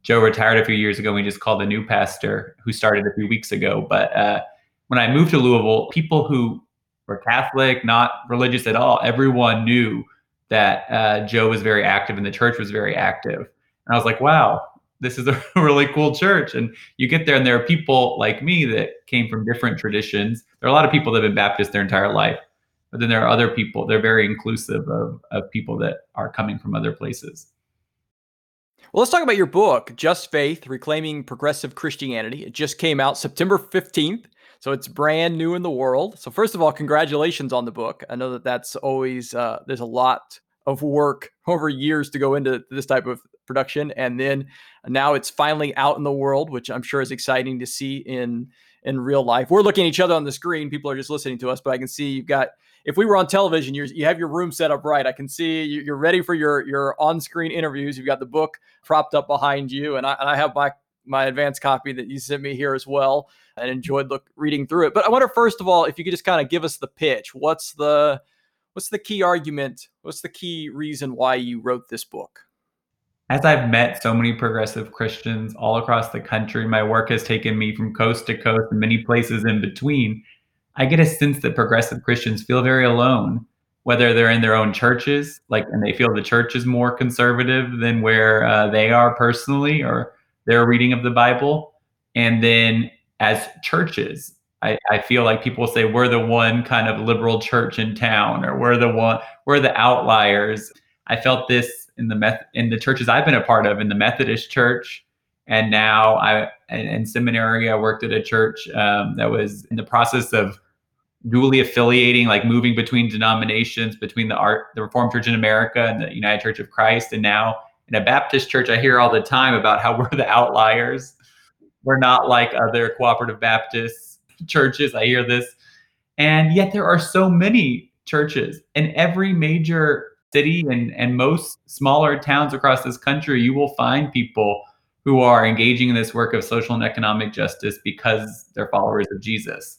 Joe 0.05 0.21
retired 0.21 0.59
a 0.59 0.65
few 0.65 0.75
years 0.75 0.99
ago. 0.99 1.09
And 1.09 1.17
We 1.17 1.23
just 1.23 1.41
called 1.41 1.63
a 1.63 1.67
new 1.67 1.85
pastor 1.85 2.57
who 2.63 2.73
started 2.73 3.07
a 3.07 3.15
few 3.15 3.27
weeks 3.27 3.51
ago. 3.51 3.85
But 3.89 4.15
uh, 4.15 4.43
when 4.89 5.01
I 5.01 5.13
moved 5.13 5.31
to 5.31 5.39
Louisville, 5.39 5.89
people 5.89 6.29
who 6.29 6.63
were 7.09 7.17
Catholic, 7.17 7.85
not 7.85 8.13
religious 8.29 8.67
at 8.67 8.77
all, 8.77 9.01
everyone 9.03 9.65
knew 9.65 10.05
that 10.51 10.85
uh, 10.91 11.27
Joe 11.27 11.49
was 11.49 11.63
very 11.63 11.83
active 11.83 12.19
and 12.19 12.25
the 12.25 12.31
church 12.31 12.59
was 12.59 12.71
very 12.71 12.95
active. 12.95 13.41
And 13.41 13.95
I 13.95 13.97
was 13.97 14.05
like, 14.05 14.21
wow, 14.21 14.63
this 15.01 15.19
is 15.19 15.27
a 15.27 15.43
really 15.57 15.87
cool 15.89 16.15
church. 16.15 16.55
And 16.55 16.75
you 16.99 17.09
get 17.09 17.25
there, 17.25 17.35
and 17.35 17.47
there 17.47 17.57
are 17.57 17.65
people 17.65 18.19
like 18.19 18.43
me 18.43 18.67
that 18.67 19.07
came 19.07 19.29
from 19.29 19.47
different 19.47 19.79
traditions. 19.79 20.45
There 20.61 20.69
are 20.69 20.71
a 20.71 20.75
lot 20.75 20.85
of 20.85 20.93
people 20.93 21.13
that 21.13 21.23
have 21.23 21.31
been 21.31 21.35
Baptist 21.35 21.73
their 21.73 21.83
entire 21.83 22.13
life, 22.13 22.39
but 22.91 23.01
then 23.01 23.09
there 23.09 23.23
are 23.23 23.29
other 23.29 23.49
people. 23.49 23.87
They're 23.87 24.03
very 24.03 24.27
inclusive 24.27 24.87
of, 24.89 25.21
of 25.31 25.51
people 25.51 25.79
that 25.79 25.99
are 26.15 26.31
coming 26.31 26.59
from 26.59 26.75
other 26.75 26.93
places. 26.93 27.47
Well, 28.93 29.01
let's 29.01 29.11
talk 29.11 29.23
about 29.23 29.37
your 29.37 29.47
book, 29.47 29.93
Just 29.97 30.31
Faith 30.31 30.67
Reclaiming 30.67 31.25
Progressive 31.25 31.75
Christianity. 31.75 32.45
It 32.45 32.53
just 32.53 32.79
came 32.79 33.01
out 33.01 33.19
September 33.19 33.59
15th. 33.59 34.27
So 34.61 34.73
it's 34.73 34.89
brand 34.89 35.37
new 35.37 35.55
in 35.55 35.63
the 35.63 35.71
world. 35.71 36.19
So, 36.19 36.31
first 36.31 36.55
of 36.55 36.63
all, 36.63 36.73
congratulations 36.73 37.53
on 37.53 37.65
the 37.65 37.73
book. 37.73 38.03
I 38.09 38.17
know 38.17 38.31
that 38.33 38.45
that's 38.45 38.77
always, 38.77 39.35
uh, 39.35 39.63
there's 39.67 39.81
a 39.81 39.85
lot 39.85 40.39
of 40.67 40.83
work 40.83 41.31
over 41.47 41.69
years 41.69 42.09
to 42.11 42.19
go 42.19 42.35
into 42.35 42.63
this 42.71 42.87
type 42.87 43.07
of 43.07 43.21
production. 43.47 43.91
And 43.93 44.19
then 44.19 44.47
now 44.87 45.15
it's 45.15 45.29
finally 45.29 45.77
out 45.77 45.99
in 45.99 46.03
the 46.03 46.13
world, 46.13 46.51
which 46.51 46.71
I'm 46.71 46.83
sure 46.83 47.01
is 47.01 47.11
exciting 47.11 47.59
to 47.61 47.67
see 47.67 47.99
in 47.99 48.49
in 48.85 49.01
real 49.01 49.25
life. 49.25 49.51
We're 49.51 49.63
looking 49.63 49.87
at 49.87 49.89
each 49.89 50.01
other 50.01 50.15
on 50.15 50.25
the 50.25 50.33
screen. 50.33 50.69
People 50.69 50.91
are 50.91 50.97
just 50.97 51.11
listening 51.11 51.39
to 51.39 51.51
us, 51.51 51.61
but 51.61 51.71
I 51.71 51.79
can 51.79 51.89
see 51.89 52.11
you've 52.11 52.27
got. 52.27 52.49
If 52.85 52.97
we 52.97 53.07
were 53.07 53.17
on 53.17 53.27
television, 53.27 53.75
you 53.75 53.85
you 53.85 54.05
have 54.05 54.19
your 54.19 54.29
room 54.29 54.53
set 54.53 54.71
up 54.71 54.85
right. 54.85 55.07
I 55.07 55.13
can 55.13 55.29
see 55.29 55.63
you're 55.63 55.97
ready 55.97 56.23
for 56.23 56.35
your 56.35 56.67
your 56.67 57.01
on 57.01 57.21
screen 57.21 57.51
interviews. 57.51 57.97
You've 57.97 58.07
got 58.07 58.21
the 58.21 58.27
book 58.27 58.59
propped 58.83 59.15
up 59.15 59.27
behind 59.27 59.73
you, 59.73 59.97
and 59.97 60.07
I, 60.07 60.17
and 60.21 60.29
I 60.29 60.37
have 60.37 60.55
my 60.55 60.73
my 61.07 61.25
advanced 61.27 61.61
copy 61.61 61.93
that 61.93 62.09
you 62.09 62.19
sent 62.19 62.43
me 62.43 62.55
here 62.55 62.75
as 62.75 62.87
well, 62.87 63.29
and 63.57 63.71
enjoyed 63.71 64.11
look 64.11 64.29
reading 64.37 64.67
through 64.67 64.89
it. 64.89 64.95
But 64.95 65.07
I 65.07 65.09
wonder 65.09 65.29
first 65.29 65.61
of 65.61 65.69
all 65.69 65.85
if 65.85 65.99
you 65.99 66.05
could 66.05 66.13
just 66.13 66.25
kind 66.25 66.41
of 66.41 66.51
give 66.51 66.65
us 66.65 66.77
the 66.77 66.89
pitch. 66.89 67.35
What's 67.35 67.73
the 67.73 68.21
what's 68.75 68.89
the 68.89 68.99
key 68.99 69.23
argument? 69.23 69.89
What's 70.03 70.21
the 70.21 70.29
key 70.29 70.69
reason 70.69 71.17
why 71.17 71.37
you 71.37 71.61
wrote 71.61 71.89
this 71.89 72.05
book? 72.05 72.41
as 73.31 73.45
I've 73.45 73.71
met 73.71 74.03
so 74.03 74.13
many 74.13 74.35
progressive 74.35 74.93
Christians 74.93 75.55
all 75.55 75.79
across 75.79 76.11
the 76.11 76.21
country, 76.21 76.69
my 76.69 76.83
work 76.83 77.09
has 77.09 77.25
taken 77.25 77.57
me 77.57 77.75
from 77.75 77.95
coast 77.95 78.27
to 78.27 78.37
coast 78.37 78.65
and 78.71 78.81
many 78.81 78.99
places 78.99 79.45
in 79.45 79.61
between. 79.61 80.23
I 80.77 80.87
get 80.87 81.01
a 81.01 81.07
sense 81.07 81.41
that 81.41 81.55
progressive 81.55 82.03
Christians 82.03 82.43
feel 82.43 82.63
very 82.63 82.85
alone, 82.85 83.47
whether 83.85 84.13
they're 84.13 84.31
in 84.31 84.43
their 84.43 84.55
own 84.55 84.73
churches, 84.73 85.41
like, 85.49 85.67
and 85.71 85.83
they 85.83 85.93
feel 85.93 86.13
the 86.13 86.23
church 86.23 86.57
is 86.57 86.67
more 86.67 86.91
conservative 86.91 87.79
than 87.79 88.03
where 88.03 88.45
uh, 88.45 88.69
they 88.69 88.91
are 88.91 89.15
personally 89.15 89.83
or 89.83 90.15
their 90.47 90.67
reading 90.67 90.93
of 90.93 91.03
the 91.03 91.11
Bible. 91.11 91.75
And 92.15 92.43
then 92.43 92.91
as 93.21 93.47
churches, 93.63 94.35
I, 94.63 94.79
I 94.91 95.01
feel 95.01 95.25
like 95.25 95.45
people 95.45 95.67
say 95.67 95.85
we're 95.85 96.09
the 96.09 96.19
one 96.19 96.65
kind 96.65 96.89
of 96.89 97.01
liberal 97.01 97.39
church 97.39 97.79
in 97.79 97.95
town, 97.95 98.45
or 98.45 98.59
we're 98.59 98.79
the 98.79 98.89
one, 98.89 99.21
we're 99.47 99.61
the 99.61 99.77
outliers. 99.79 100.73
I 101.07 101.21
felt 101.21 101.49
this 101.49 101.91
in 101.99 102.09
the 102.09 102.15
meth 102.15 102.43
in 102.55 102.71
the 102.71 102.79
churches 102.79 103.09
I've 103.09 103.25
been 103.25 103.35
a 103.35 103.43
part 103.43 103.67
of 103.67 103.79
in 103.79 103.89
the 103.89 103.95
Methodist 103.95 104.51
Church, 104.51 105.05
and 105.47 105.71
now 105.71 106.17
I 106.17 106.51
in, 106.71 106.87
in 106.87 107.07
seminary 107.07 107.69
I 107.69 107.77
worked 107.77 108.05
at 108.05 108.11
a 108.11 108.23
church 108.23 108.69
um, 108.71 109.17
that 109.17 109.31
was 109.31 109.67
in 109.67 109.77
the 109.77 109.85
process 109.85 110.33
of 110.33 110.59
dually 111.29 111.61
affiliating, 111.61 112.27
like 112.27 112.45
moving 112.45 112.75
between 112.75 113.09
denominations, 113.09 113.97
between 113.97 114.29
the 114.29 114.37
art 114.37 114.67
the 114.75 114.83
Reformed 114.83 115.13
Church 115.13 115.27
in 115.27 115.35
America 115.35 115.87
and 115.87 116.03
the 116.03 116.15
United 116.15 116.43
Church 116.43 116.59
of 116.59 116.71
Christ, 116.71 117.13
and 117.13 117.23
now 117.23 117.57
in 117.89 117.95
a 117.95 118.05
Baptist 118.05 118.49
church, 118.49 118.69
I 118.69 118.81
hear 118.81 118.99
all 118.99 119.11
the 119.11 119.21
time 119.21 119.55
about 119.55 119.81
how 119.81 119.99
we're 119.99 120.09
the 120.11 120.29
outliers. 120.29 121.15
We're 121.83 121.99
not 121.99 122.29
like 122.29 122.55
other 122.55 122.95
cooperative 122.97 123.41
Baptist 123.41 124.21
churches. 124.47 124.95
I 124.95 125.05
hear 125.05 125.27
this. 125.27 125.47
And 126.17 126.55
yet 126.55 126.73
there 126.73 126.85
are 126.85 126.99
so 126.99 127.29
many 127.29 127.93
churches 128.05 128.61
in 128.75 128.95
every 128.95 129.33
major 129.33 130.13
city 130.33 130.65
and, 130.69 130.93
and 130.95 131.17
most 131.17 131.59
smaller 131.67 132.19
towns 132.19 132.53
across 132.53 132.83
this 132.83 132.97
country, 132.97 133.41
you 133.41 133.55
will 133.55 133.75
find 133.75 134.13
people 134.13 134.63
who 135.05 135.21
are 135.21 135.47
engaging 135.47 135.89
in 135.89 135.95
this 135.95 136.13
work 136.13 136.35
of 136.35 136.43
social 136.43 136.75
and 136.75 136.83
economic 136.83 137.33
justice 137.33 137.79
because 137.85 138.51
they're 138.55 138.69
followers 138.69 139.07
of 139.13 139.21
Jesus. 139.21 139.79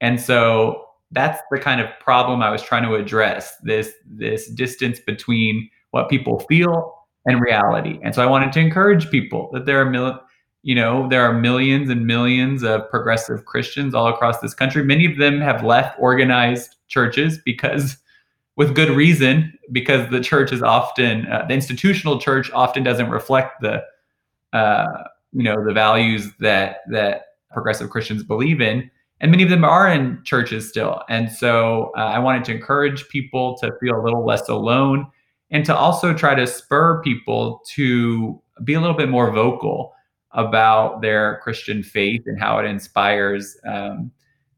And 0.00 0.20
so 0.20 0.85
that's 1.12 1.40
the 1.50 1.58
kind 1.58 1.80
of 1.80 1.88
problem 2.00 2.42
I 2.42 2.50
was 2.50 2.62
trying 2.62 2.82
to 2.84 2.94
address 2.94 3.56
this 3.62 3.92
this 4.06 4.48
distance 4.50 4.98
between 5.00 5.68
what 5.90 6.08
people 6.08 6.40
feel 6.40 6.94
and 7.26 7.40
reality. 7.40 7.98
And 8.02 8.14
so 8.14 8.22
I 8.22 8.26
wanted 8.26 8.52
to 8.52 8.60
encourage 8.60 9.10
people 9.10 9.50
that 9.52 9.66
there 9.66 9.80
are 9.80 9.88
mil- 9.88 10.20
you 10.62 10.74
know 10.74 11.08
there 11.08 11.22
are 11.22 11.32
millions 11.32 11.90
and 11.90 12.06
millions 12.06 12.62
of 12.62 12.88
progressive 12.90 13.44
Christians 13.44 13.94
all 13.94 14.08
across 14.08 14.40
this 14.40 14.54
country. 14.54 14.84
Many 14.84 15.06
of 15.06 15.18
them 15.18 15.40
have 15.40 15.64
left 15.64 15.96
organized 15.98 16.76
churches 16.88 17.38
because 17.44 17.96
with 18.56 18.74
good 18.74 18.90
reason 18.90 19.56
because 19.70 20.10
the 20.10 20.20
church 20.20 20.52
is 20.52 20.62
often 20.62 21.26
uh, 21.26 21.44
the 21.46 21.54
institutional 21.54 22.18
church 22.18 22.50
often 22.52 22.82
doesn't 22.82 23.10
reflect 23.10 23.60
the 23.60 23.82
uh, 24.52 25.04
you 25.32 25.42
know 25.42 25.62
the 25.64 25.72
values 25.72 26.30
that 26.40 26.78
that 26.90 27.26
progressive 27.52 27.90
Christians 27.90 28.22
believe 28.22 28.60
in, 28.60 28.90
and 29.20 29.30
many 29.30 29.42
of 29.42 29.50
them 29.50 29.64
are 29.64 29.88
in 29.88 30.20
churches 30.24 30.68
still. 30.68 31.02
And 31.08 31.30
so 31.30 31.92
uh, 31.96 32.00
I 32.00 32.18
wanted 32.18 32.44
to 32.46 32.54
encourage 32.54 33.08
people 33.08 33.56
to 33.58 33.72
feel 33.80 33.98
a 33.98 34.02
little 34.02 34.24
less 34.24 34.48
alone, 34.48 35.06
and 35.50 35.64
to 35.64 35.74
also 35.74 36.12
try 36.12 36.34
to 36.34 36.46
spur 36.46 37.00
people 37.02 37.62
to 37.74 38.40
be 38.64 38.74
a 38.74 38.80
little 38.80 38.96
bit 38.96 39.08
more 39.08 39.30
vocal 39.30 39.94
about 40.32 41.00
their 41.00 41.40
Christian 41.42 41.82
faith 41.82 42.22
and 42.26 42.38
how 42.38 42.58
it 42.58 42.66
inspires 42.66 43.56
um, 43.66 44.10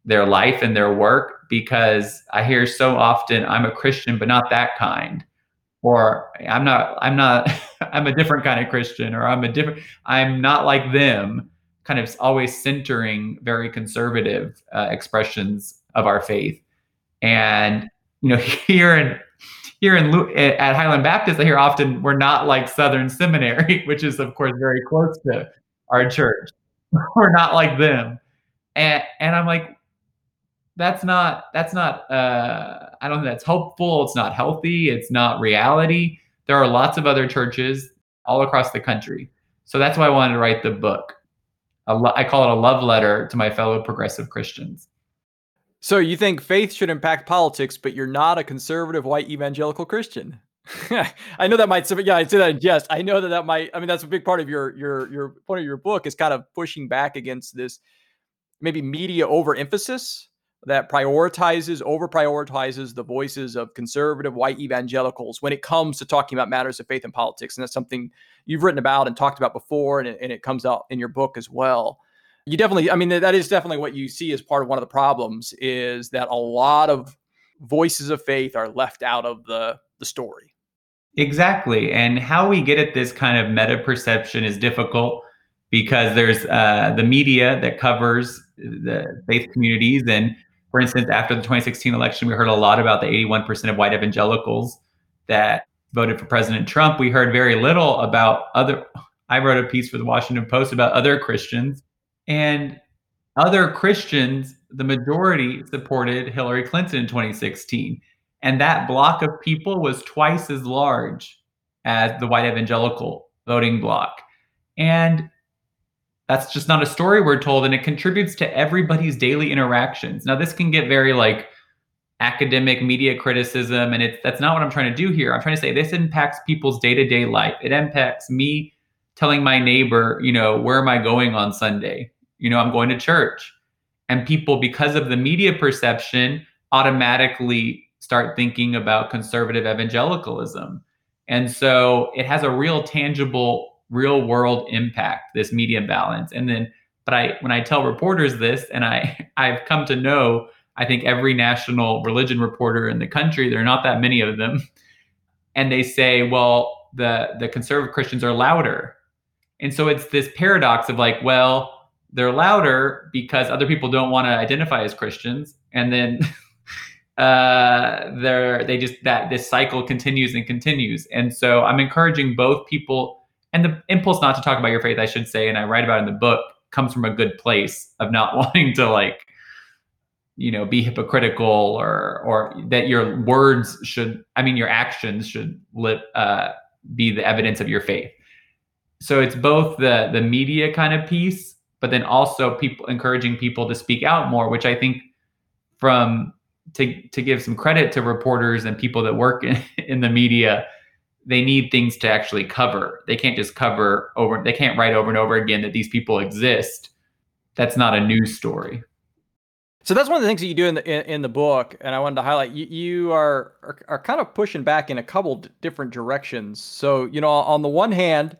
their 0.05 0.27
life 0.27 0.62
and 0.62 0.77
their 0.77 0.93
work. 0.93 1.47
Because 1.49 2.23
I 2.33 2.43
hear 2.43 2.67
so 2.67 2.97
often 2.97 3.45
I'm 3.45 3.65
a 3.65 3.71
Christian 3.71 4.19
but 4.19 4.29
not 4.29 4.50
that 4.50 4.77
kind. 4.77 5.25
Or 5.83 6.31
I'm 6.49 6.65
not 6.65 6.99
I'm 7.00 7.17
not 7.17 7.49
I'm 7.81 8.07
a 8.07 8.15
different 8.15 8.45
kind 8.45 8.62
of 8.62 8.71
Christian 8.71 9.15
or 9.15 9.27
I'm 9.27 9.45
a 9.45 9.53
different 9.53 9.81
I'm 10.05 10.41
not 10.41 10.65
like 10.65 10.93
them 10.93 11.50
kind 11.88 11.99
of 11.99 12.14
always 12.21 12.57
centering 12.62 13.38
very 13.40 13.71
conservative 13.71 14.62
uh, 14.75 14.88
expressions 14.90 15.80
of 15.95 16.07
our 16.07 16.21
faith. 16.21 16.61
And 17.23 17.88
you 18.21 18.28
know 18.28 18.37
here 18.68 18.95
in 18.95 19.18
here 19.80 19.97
in 19.97 20.14
at 20.37 20.76
Highland 20.76 21.02
Baptist 21.02 21.40
I 21.40 21.45
hear 21.45 21.59
often 21.59 22.02
we're 22.02 22.16
not 22.16 22.47
like 22.47 22.68
Southern 22.68 23.09
Seminary 23.09 23.85
which 23.87 24.04
is 24.04 24.21
of 24.21 24.35
course 24.35 24.52
very 24.59 24.83
close 24.87 25.18
to 25.26 25.49
our 25.88 26.09
church. 26.09 26.50
We're 27.16 27.33
not 27.33 27.54
like 27.54 27.78
them. 27.78 28.18
And 28.76 29.02
and 29.21 29.35
I'm 29.35 29.47
like 29.47 29.76
that's 30.76 31.02
not 31.02 31.45
that's 31.52 31.73
not 31.73 32.11
uh, 32.11 32.90
i 33.00 33.09
don't 33.09 33.18
think 33.18 33.26
that's 33.26 33.45
helpful. 33.45 34.04
it's 34.04 34.14
not 34.14 34.35
healthy. 34.35 34.90
It's 34.90 35.11
not 35.11 35.40
reality. 35.40 36.18
There 36.47 36.57
are 36.57 36.66
lots 36.66 36.99
of 36.99 37.07
other 37.07 37.26
churches 37.26 37.90
all 38.26 38.42
across 38.42 38.73
the 38.73 38.80
country. 38.80 39.30
So 39.64 39.78
that's 39.78 39.97
why 39.97 40.07
i 40.07 40.11
wanted 40.11 40.35
to 40.35 40.38
write 40.38 40.62
the 40.62 40.71
book 40.71 41.17
lo- 41.95 42.12
i 42.16 42.25
call 42.25 42.45
it 42.45 42.50
a 42.50 42.54
love 42.54 42.83
letter 42.83 43.26
to 43.28 43.37
my 43.37 43.50
fellow 43.50 43.83
progressive 43.83 44.28
christians. 44.30 44.88
So 45.80 45.99
you 45.99 46.16
think 46.16 46.40
faith 46.40 46.73
should 46.73 46.90
impact 46.90 47.28
politics 47.28 47.76
but 47.76 47.95
you're 47.95 48.07
not 48.07 48.38
a 48.38 48.45
conservative 48.45 49.04
white 49.04 49.30
evangelical 49.30 49.85
christian. 49.85 50.40
I 51.38 51.47
know 51.49 51.57
that 51.57 51.68
might, 51.68 51.90
yeah, 51.90 52.16
I 52.16 52.25
say 52.25 52.38
that 52.38 52.50
in 52.50 52.61
jest. 52.61 52.87
I 52.90 53.02
know 53.02 53.21
that 53.21 53.28
that 53.28 53.47
might, 53.47 53.71
I 53.73 53.78
mean, 53.78 53.88
that's 53.88 54.02
a 54.02 54.07
big 54.09 54.25
part 54.25 54.40
of 54.40 54.49
your, 54.49 54.76
your, 54.76 55.11
your 55.11 55.28
point 55.47 55.61
of 55.61 55.64
your 55.64 55.78
book 55.78 56.07
is 56.07 56.14
kind 56.14 56.35
of 56.35 56.45
pushing 56.54 56.88
back 56.88 57.16
against 57.16 57.57
this 57.57 57.78
maybe 58.61 58.83
media 58.83 59.26
overemphasis 59.26 60.28
that 60.67 60.91
prioritizes, 60.91 61.83
over 61.83 62.09
prioritizes 62.09 62.95
the 62.95 63.05
voices 63.05 63.57
of 63.57 63.75
conservative 63.75 64.35
white 64.35 64.59
evangelicals 64.59 65.41
when 65.41 65.53
it 65.53 65.62
comes 65.62 65.99
to 65.99 66.05
talking 66.05 66.37
about 66.37 66.49
matters 66.49 66.81
of 66.81 66.87
faith 66.87 67.05
and 67.05 67.15
politics. 67.15 67.57
And 67.57 67.62
that's 67.62 67.73
something 67.73 68.11
you've 68.47 68.62
written 68.62 68.79
about 68.79 69.07
and 69.07 69.17
talked 69.17 69.38
about 69.38 69.53
before, 69.53 70.00
and 70.00 70.09
it, 70.09 70.19
and 70.21 70.33
it 70.33 70.43
comes 70.43 70.67
out 70.67 70.87
in 70.91 70.99
your 70.99 71.09
book 71.09 71.37
as 71.37 71.49
well. 71.49 72.00
You 72.45 72.57
definitely, 72.57 72.91
I 72.91 72.97
mean, 72.97 73.11
that 73.11 73.35
is 73.35 73.49
definitely 73.49 73.77
what 73.77 73.95
you 73.95 74.09
see 74.09 74.33
as 74.33 74.43
part 74.43 74.62
of 74.62 74.69
one 74.69 74.79
of 74.79 74.83
the 74.83 74.87
problems 74.87 75.53
is 75.59 76.11
that 76.11 76.29
a 76.29 76.35
lot 76.35 76.91
of 76.91 77.17
voices 77.61 78.11
of 78.11 78.25
faith 78.25 78.57
are 78.57 78.69
left 78.69 79.03
out 79.03 79.27
of 79.27 79.45
the, 79.45 79.79
the 79.99 80.07
story. 80.07 80.55
Exactly. 81.17 81.93
And 81.93 82.19
how 82.19 82.49
we 82.49 82.62
get 82.62 82.79
at 82.79 82.95
this 82.95 83.12
kind 83.12 83.38
of 83.38 83.53
meta 83.53 83.83
perception 83.83 84.45
is 84.45 84.57
difficult 84.57 85.23
because 85.71 86.15
there's 86.15 86.47
uh, 86.47 86.95
the 86.97 87.03
media 87.03 87.61
that 87.61 87.79
covers 87.79 88.41
the 88.57 89.23
faith 89.29 89.50
communities 89.53 90.05
and 90.09 90.35
for 90.70 90.80
instance, 90.80 91.08
after 91.10 91.34
the 91.34 91.42
2016 91.42 91.94
election, 91.94 92.28
we 92.28 92.34
heard 92.34 92.48
a 92.48 92.54
lot 92.54 92.78
about 92.78 93.00
the 93.00 93.06
81% 93.06 93.70
of 93.70 93.76
white 93.76 93.94
evangelicals 93.94 94.78
that 95.26 95.66
voted 95.92 96.18
for 96.18 96.26
President 96.26 96.68
Trump. 96.68 97.00
We 97.00 97.10
heard 97.10 97.32
very 97.32 97.54
little 97.54 98.00
about 98.00 98.46
other. 98.54 98.84
I 99.28 99.38
wrote 99.38 99.62
a 99.62 99.68
piece 99.68 99.88
for 99.88 99.98
the 99.98 100.04
Washington 100.04 100.46
Post 100.46 100.72
about 100.72 100.92
other 100.92 101.18
Christians, 101.18 101.82
and 102.26 102.78
other 103.37 103.70
Christians, 103.70 104.56
the 104.70 104.84
majority 104.84 105.62
supported 105.70 106.32
Hillary 106.32 106.64
Clinton 106.64 107.00
in 107.00 107.06
2016. 107.06 108.00
And 108.42 108.60
that 108.60 108.87
block 108.87 109.22
of 109.22 109.40
people 109.40 109.80
was 109.80 110.02
twice 110.02 110.50
as 110.50 110.64
large 110.64 111.40
as 111.84 112.18
the 112.20 112.26
white 112.26 112.44
evangelical 112.44 113.28
voting 113.46 113.80
bloc. 113.80 114.20
And 114.76 115.30
that's 116.28 116.52
just 116.52 116.68
not 116.68 116.82
a 116.82 116.87
story 116.87 117.20
we're 117.20 117.40
told, 117.40 117.64
and 117.64 117.75
it 117.75 117.82
contributes 117.82 118.35
to 118.37 118.56
everybody's 118.56 119.16
daily 119.16 119.50
interactions. 119.50 120.26
Now, 120.26 120.37
this 120.37 120.52
can 120.52 120.70
get 120.70 120.88
very 120.88 121.12
like 121.12 121.49
academic 122.20 122.82
media 122.82 123.16
criticism, 123.16 123.92
and 123.92 124.02
it's 124.02 124.18
that's 124.23 124.40
not 124.40 124.54
what 124.54 124.62
I'm 124.62 124.70
trying 124.70 124.90
to 124.90 124.97
do 124.97 125.11
here. 125.12 125.35
I'm 125.35 125.40
trying 125.40 125.56
to 125.56 125.61
say 125.61 125.73
this 125.73 125.92
impacts 125.92 126.38
people's 126.47 126.78
day 126.80 126.94
to 126.94 127.06
day 127.06 127.26
life. 127.26 127.54
It 127.62 127.73
impacts 127.73 128.28
me 128.30 128.75
telling 129.16 129.42
my 129.42 129.58
neighbor, 129.58 130.20
you 130.23 130.32
know, 130.32 130.61
where 130.61 130.78
am 130.78 130.88
I 130.88 130.99
going 130.99 131.35
on 131.35 131.52
Sunday? 131.52 132.11
You 132.38 132.50
know, 132.50 132.58
I'm 132.58 132.70
going 132.70 132.88
to 132.90 132.99
church. 132.99 133.52
And 134.08 134.26
people, 134.26 134.61
because 134.61 134.94
of 134.94 135.08
the 135.08 135.16
media 135.16 135.52
perception, 135.52 136.47
automatically 136.73 137.85
start 137.99 138.37
thinking 138.37 138.76
about 138.76 139.11
conservative 139.11 139.66
evangelicalism. 139.66 140.82
And 141.26 141.50
so 141.50 142.11
it 142.14 142.26
has 142.26 142.42
a 142.42 142.50
real 142.50 142.82
tangible, 142.82 143.67
real 143.90 144.23
world 144.26 144.68
impact, 144.71 145.35
this 145.35 145.52
media 145.52 145.80
balance. 145.80 146.33
And 146.33 146.49
then, 146.49 146.73
but 147.04 147.14
I, 147.14 147.37
when 147.40 147.52
I 147.52 147.61
tell 147.61 147.85
reporters 147.85 148.38
this, 148.38 148.64
and 148.73 148.85
I, 148.85 149.28
I've 149.37 149.64
come 149.66 149.87
to 149.87 149.97
know, 149.97 150.49
I 150.76 150.85
think 150.85 151.04
every 151.04 151.35
national 151.35 152.02
religion 152.02 152.40
reporter 152.40 152.88
in 152.88 152.99
the 152.99 153.07
country, 153.07 153.49
there 153.49 153.61
are 153.61 153.64
not 153.64 153.83
that 153.85 154.00
many 154.00 154.21
of 154.21 154.37
them, 154.37 154.62
and 155.54 155.73
they 155.73 155.83
say, 155.83 156.23
well, 156.23 156.75
the 156.95 157.30
the 157.38 157.49
conservative 157.49 157.92
Christians 157.92 158.25
are 158.25 158.33
louder. 158.33 158.95
And 159.61 159.75
so 159.75 159.88
it's 159.88 160.07
this 160.07 160.28
paradox 160.37 160.88
of 160.88 160.99
like, 160.99 161.16
well, 161.23 161.90
they're 162.12 162.33
louder 162.33 163.11
because 163.12 163.50
other 163.50 163.66
people 163.66 163.90
don't 163.90 164.11
want 164.11 164.26
to 164.26 164.30
identify 164.30 164.83
as 164.85 164.95
Christians, 164.95 165.54
and 165.73 165.92
then 165.92 166.21
uh, 167.18 168.11
they're 168.21 168.64
they 168.64 168.78
just 168.78 168.95
that 169.04 169.30
this 169.30 169.49
cycle 169.49 169.83
continues 169.83 170.35
and 170.35 170.47
continues. 170.47 171.07
And 171.12 171.35
so 171.35 171.62
I'm 171.64 171.80
encouraging 171.80 172.37
both 172.37 172.66
people 172.68 173.17
and 173.52 173.64
the 173.64 173.83
impulse 173.88 174.21
not 174.21 174.37
to 174.37 174.43
talk 174.43 174.59
about 174.59 174.69
your 174.69 174.83
faith, 174.83 174.99
I 174.99 175.07
should 175.07 175.26
say, 175.26 175.49
and 175.49 175.57
I 175.57 175.64
write 175.64 175.85
about 175.85 176.00
in 176.00 176.07
the 176.07 176.12
book 176.12 176.40
comes 176.71 176.93
from 176.93 177.05
a 177.05 177.11
good 177.11 177.38
place 177.38 177.95
of 178.00 178.12
not 178.12 178.37
wanting 178.37 178.75
to 178.75 178.90
like 178.90 179.26
you 180.37 180.52
know 180.52 180.64
be 180.64 180.83
hypocritical 180.83 181.47
or 181.47 182.21
or 182.21 182.55
that 182.69 182.87
your 182.87 183.21
words 183.23 183.76
should 183.83 184.25
i 184.37 184.43
mean 184.43 184.57
your 184.57 184.69
actions 184.69 185.26
should 185.26 185.61
live, 185.75 186.00
uh, 186.14 186.50
be 186.95 187.11
the 187.11 187.26
evidence 187.26 187.61
of 187.61 187.69
your 187.69 187.81
faith. 187.81 188.11
So 189.00 189.21
it's 189.21 189.35
both 189.35 189.76
the 189.78 190.11
the 190.12 190.21
media 190.21 190.73
kind 190.73 190.95
of 190.95 191.09
piece 191.09 191.57
but 191.81 191.90
then 191.90 192.02
also 192.02 192.57
people 192.57 192.87
encouraging 192.87 193.37
people 193.37 193.69
to 193.69 193.75
speak 193.75 194.02
out 194.02 194.31
more 194.31 194.49
which 194.49 194.64
i 194.64 194.75
think 194.75 195.02
from 195.76 196.33
to 196.75 197.02
to 197.09 197.21
give 197.21 197.43
some 197.43 197.57
credit 197.57 197.90
to 197.93 198.02
reporters 198.02 198.64
and 198.64 198.78
people 198.78 199.02
that 199.02 199.14
work 199.14 199.43
in, 199.45 199.61
in 199.78 200.00
the 200.00 200.09
media 200.09 200.67
they 201.28 201.44
need 201.44 201.70
things 201.70 201.97
to 201.97 202.11
actually 202.11 202.44
cover 202.44 203.04
they 203.06 203.16
can't 203.16 203.37
just 203.37 203.54
cover 203.54 204.12
over 204.16 204.42
they 204.42 204.52
can't 204.52 204.76
write 204.76 204.94
over 204.94 205.08
and 205.08 205.18
over 205.18 205.37
again 205.37 205.62
that 205.62 205.73
these 205.73 205.88
people 205.88 206.18
exist 206.18 206.90
that's 207.54 207.76
not 207.76 207.94
a 207.94 208.00
news 208.00 208.37
story 208.37 208.82
so 209.88 209.94
that's 209.94 210.11
one 210.11 210.16
of 210.16 210.23
the 210.23 210.28
things 210.28 210.42
that 210.42 210.49
you 210.49 210.54
do 210.54 210.66
in 210.66 210.75
the 210.75 210.87
in, 210.87 211.14
in 211.14 211.23
the 211.23 211.30
book, 211.30 211.75
and 211.80 211.94
I 211.94 211.99
wanted 211.99 212.16
to 212.16 212.23
highlight. 212.23 212.52
You, 212.52 212.66
you 212.66 213.12
are, 213.12 213.54
are, 213.62 213.78
are 213.88 213.99
kind 213.99 214.20
of 214.20 214.35
pushing 214.35 214.62
back 214.62 214.90
in 214.90 214.99
a 214.99 215.02
couple 215.02 215.42
different 215.62 215.92
directions. 215.92 216.62
So 216.62 217.06
you 217.06 217.23
know, 217.23 217.30
on 217.30 217.62
the 217.62 217.70
one 217.70 217.90
hand, 217.90 218.37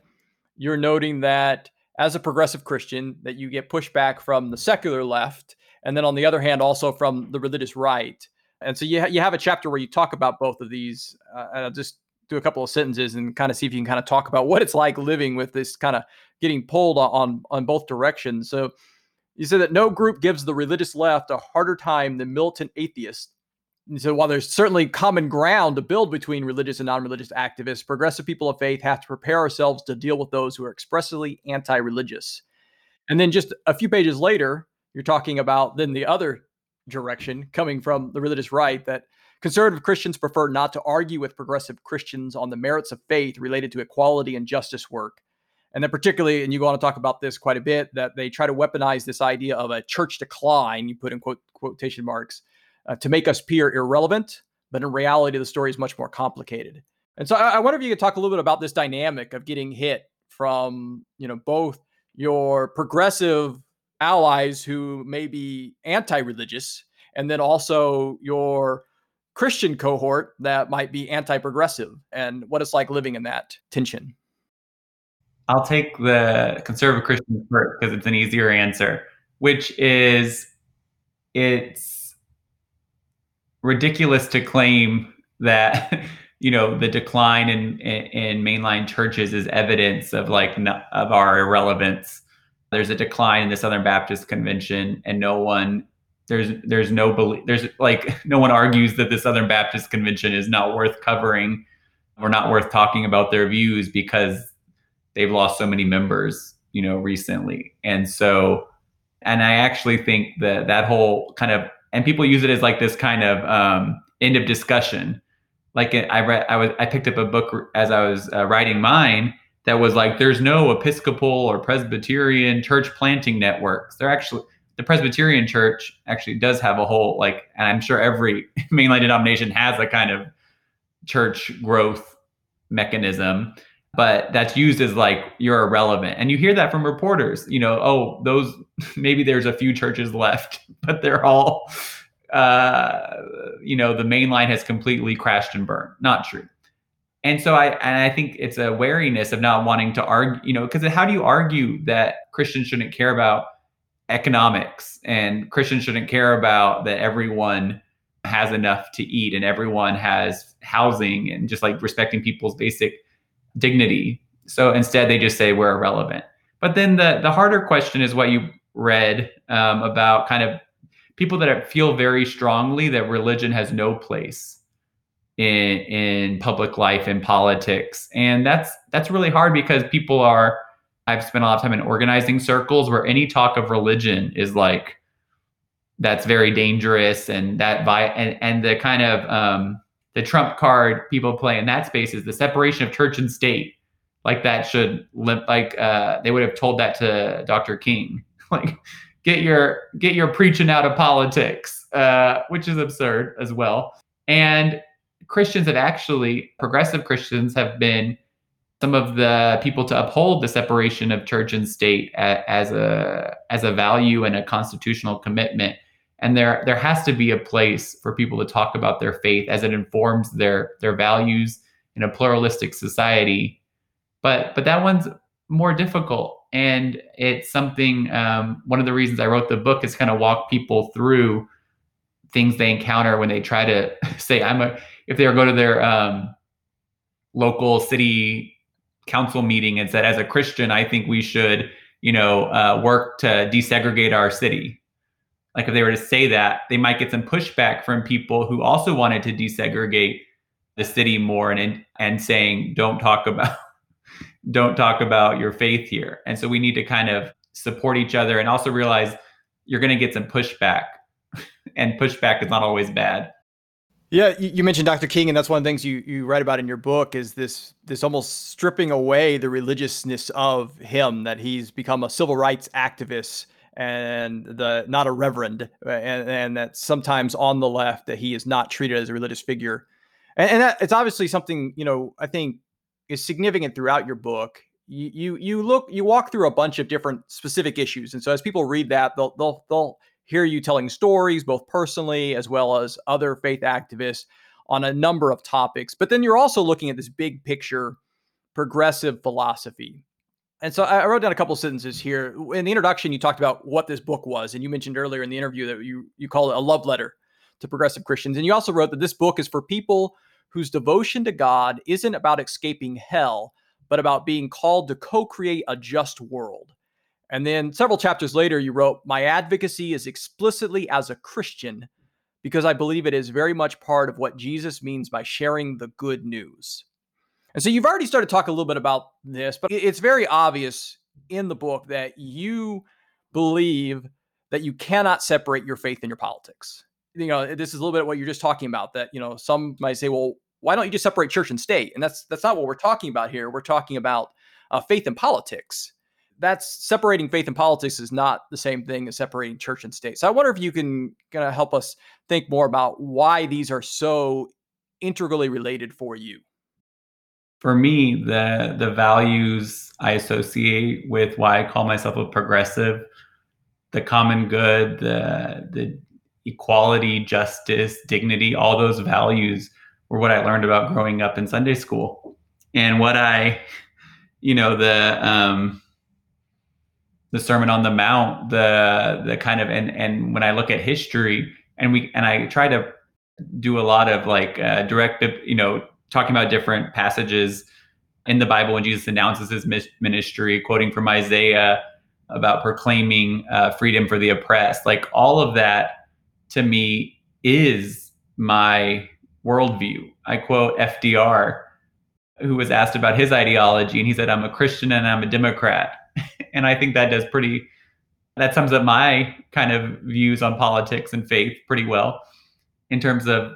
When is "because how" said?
150.67-151.05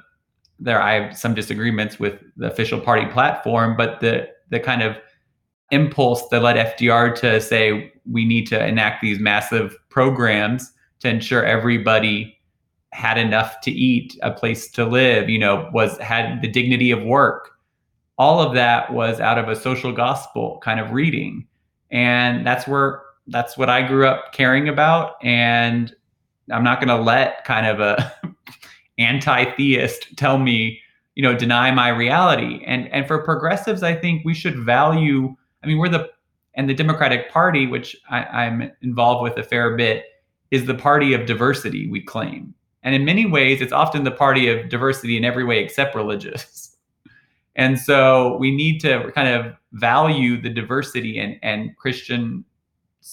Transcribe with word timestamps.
there 0.59 0.81
I 0.81 0.93
have 0.93 1.17
some 1.17 1.33
disagreements 1.33 1.99
with 1.99 2.19
the 2.37 2.47
official 2.47 2.79
party 2.79 3.05
platform, 3.11 3.75
but 3.75 3.99
the 3.99 4.29
the 4.49 4.59
kind 4.59 4.81
of 4.81 4.97
impulse 5.71 6.27
that 6.29 6.43
led 6.43 6.55
FDR 6.55 7.15
to 7.15 7.41
say 7.41 7.91
we 8.09 8.25
need 8.25 8.45
to 8.47 8.65
enact 8.65 9.01
these 9.01 9.19
massive 9.19 9.75
programs 9.89 10.71
to 10.99 11.09
ensure 11.09 11.43
everybody 11.43 12.37
had 12.91 13.17
enough 13.17 13.59
to 13.61 13.71
eat, 13.71 14.17
a 14.21 14.29
place 14.29 14.69
to 14.69 14.85
live, 14.85 15.29
you 15.29 15.39
know, 15.39 15.69
was 15.73 15.97
had 15.97 16.41
the 16.41 16.47
dignity 16.47 16.91
of 16.91 17.03
work. 17.03 17.51
All 18.19 18.39
of 18.39 18.53
that 18.53 18.93
was 18.93 19.19
out 19.19 19.39
of 19.39 19.49
a 19.49 19.55
social 19.55 19.91
gospel 19.91 20.59
kind 20.63 20.79
of 20.79 20.91
reading. 20.91 21.47
And 21.93 22.45
that's 22.45 22.67
where 22.67 23.01
that's 23.27 23.57
what 23.57 23.69
I 23.69 23.87
grew 23.87 24.05
up 24.05 24.33
caring 24.33 24.67
about. 24.67 25.15
And 25.23 25.95
I'm 26.51 26.63
not 26.63 26.79
going 26.79 26.89
to 26.89 27.01
let 27.01 27.45
kind 27.45 27.65
of 27.65 27.79
a 27.79 28.13
anti-theist 28.97 30.17
tell 30.17 30.37
me 30.37 30.81
you 31.15 31.23
know 31.23 31.35
deny 31.35 31.71
my 31.71 31.89
reality. 31.89 32.63
And 32.65 32.91
and 32.91 33.07
for 33.07 33.19
progressives 33.23 33.83
i 33.83 33.95
think 33.95 34.25
we 34.25 34.33
should 34.33 34.57
value 34.57 35.35
i 35.63 35.67
mean 35.67 35.77
we're 35.77 35.89
the 35.89 36.09
and 36.55 36.69
the 36.69 36.73
democratic 36.73 37.31
party 37.31 37.65
which 37.65 37.95
I, 38.09 38.23
i'm 38.23 38.71
involved 38.81 39.23
with 39.23 39.37
a 39.37 39.47
fair 39.47 39.75
bit 39.75 40.05
is 40.51 40.65
the 40.65 40.75
party 40.75 41.13
of 41.13 41.25
diversity 41.25 41.87
we 41.89 42.01
claim. 42.01 42.53
And 42.83 42.93
in 42.93 43.05
many 43.05 43.25
ways 43.25 43.61
it's 43.61 43.71
often 43.71 44.03
the 44.03 44.11
party 44.11 44.49
of 44.49 44.69
diversity 44.69 45.17
in 45.17 45.23
every 45.23 45.43
way 45.43 45.63
except 45.63 45.95
religious 45.95 46.72
and 47.55 47.79
so 47.79 48.37
we 48.37 48.55
need 48.55 48.79
to 48.79 49.11
kind 49.13 49.27
of 49.27 49.53
value 49.73 50.41
the 50.41 50.49
diversity 50.49 51.19
and 51.19 51.37
and 51.43 51.75
christians 51.77 52.43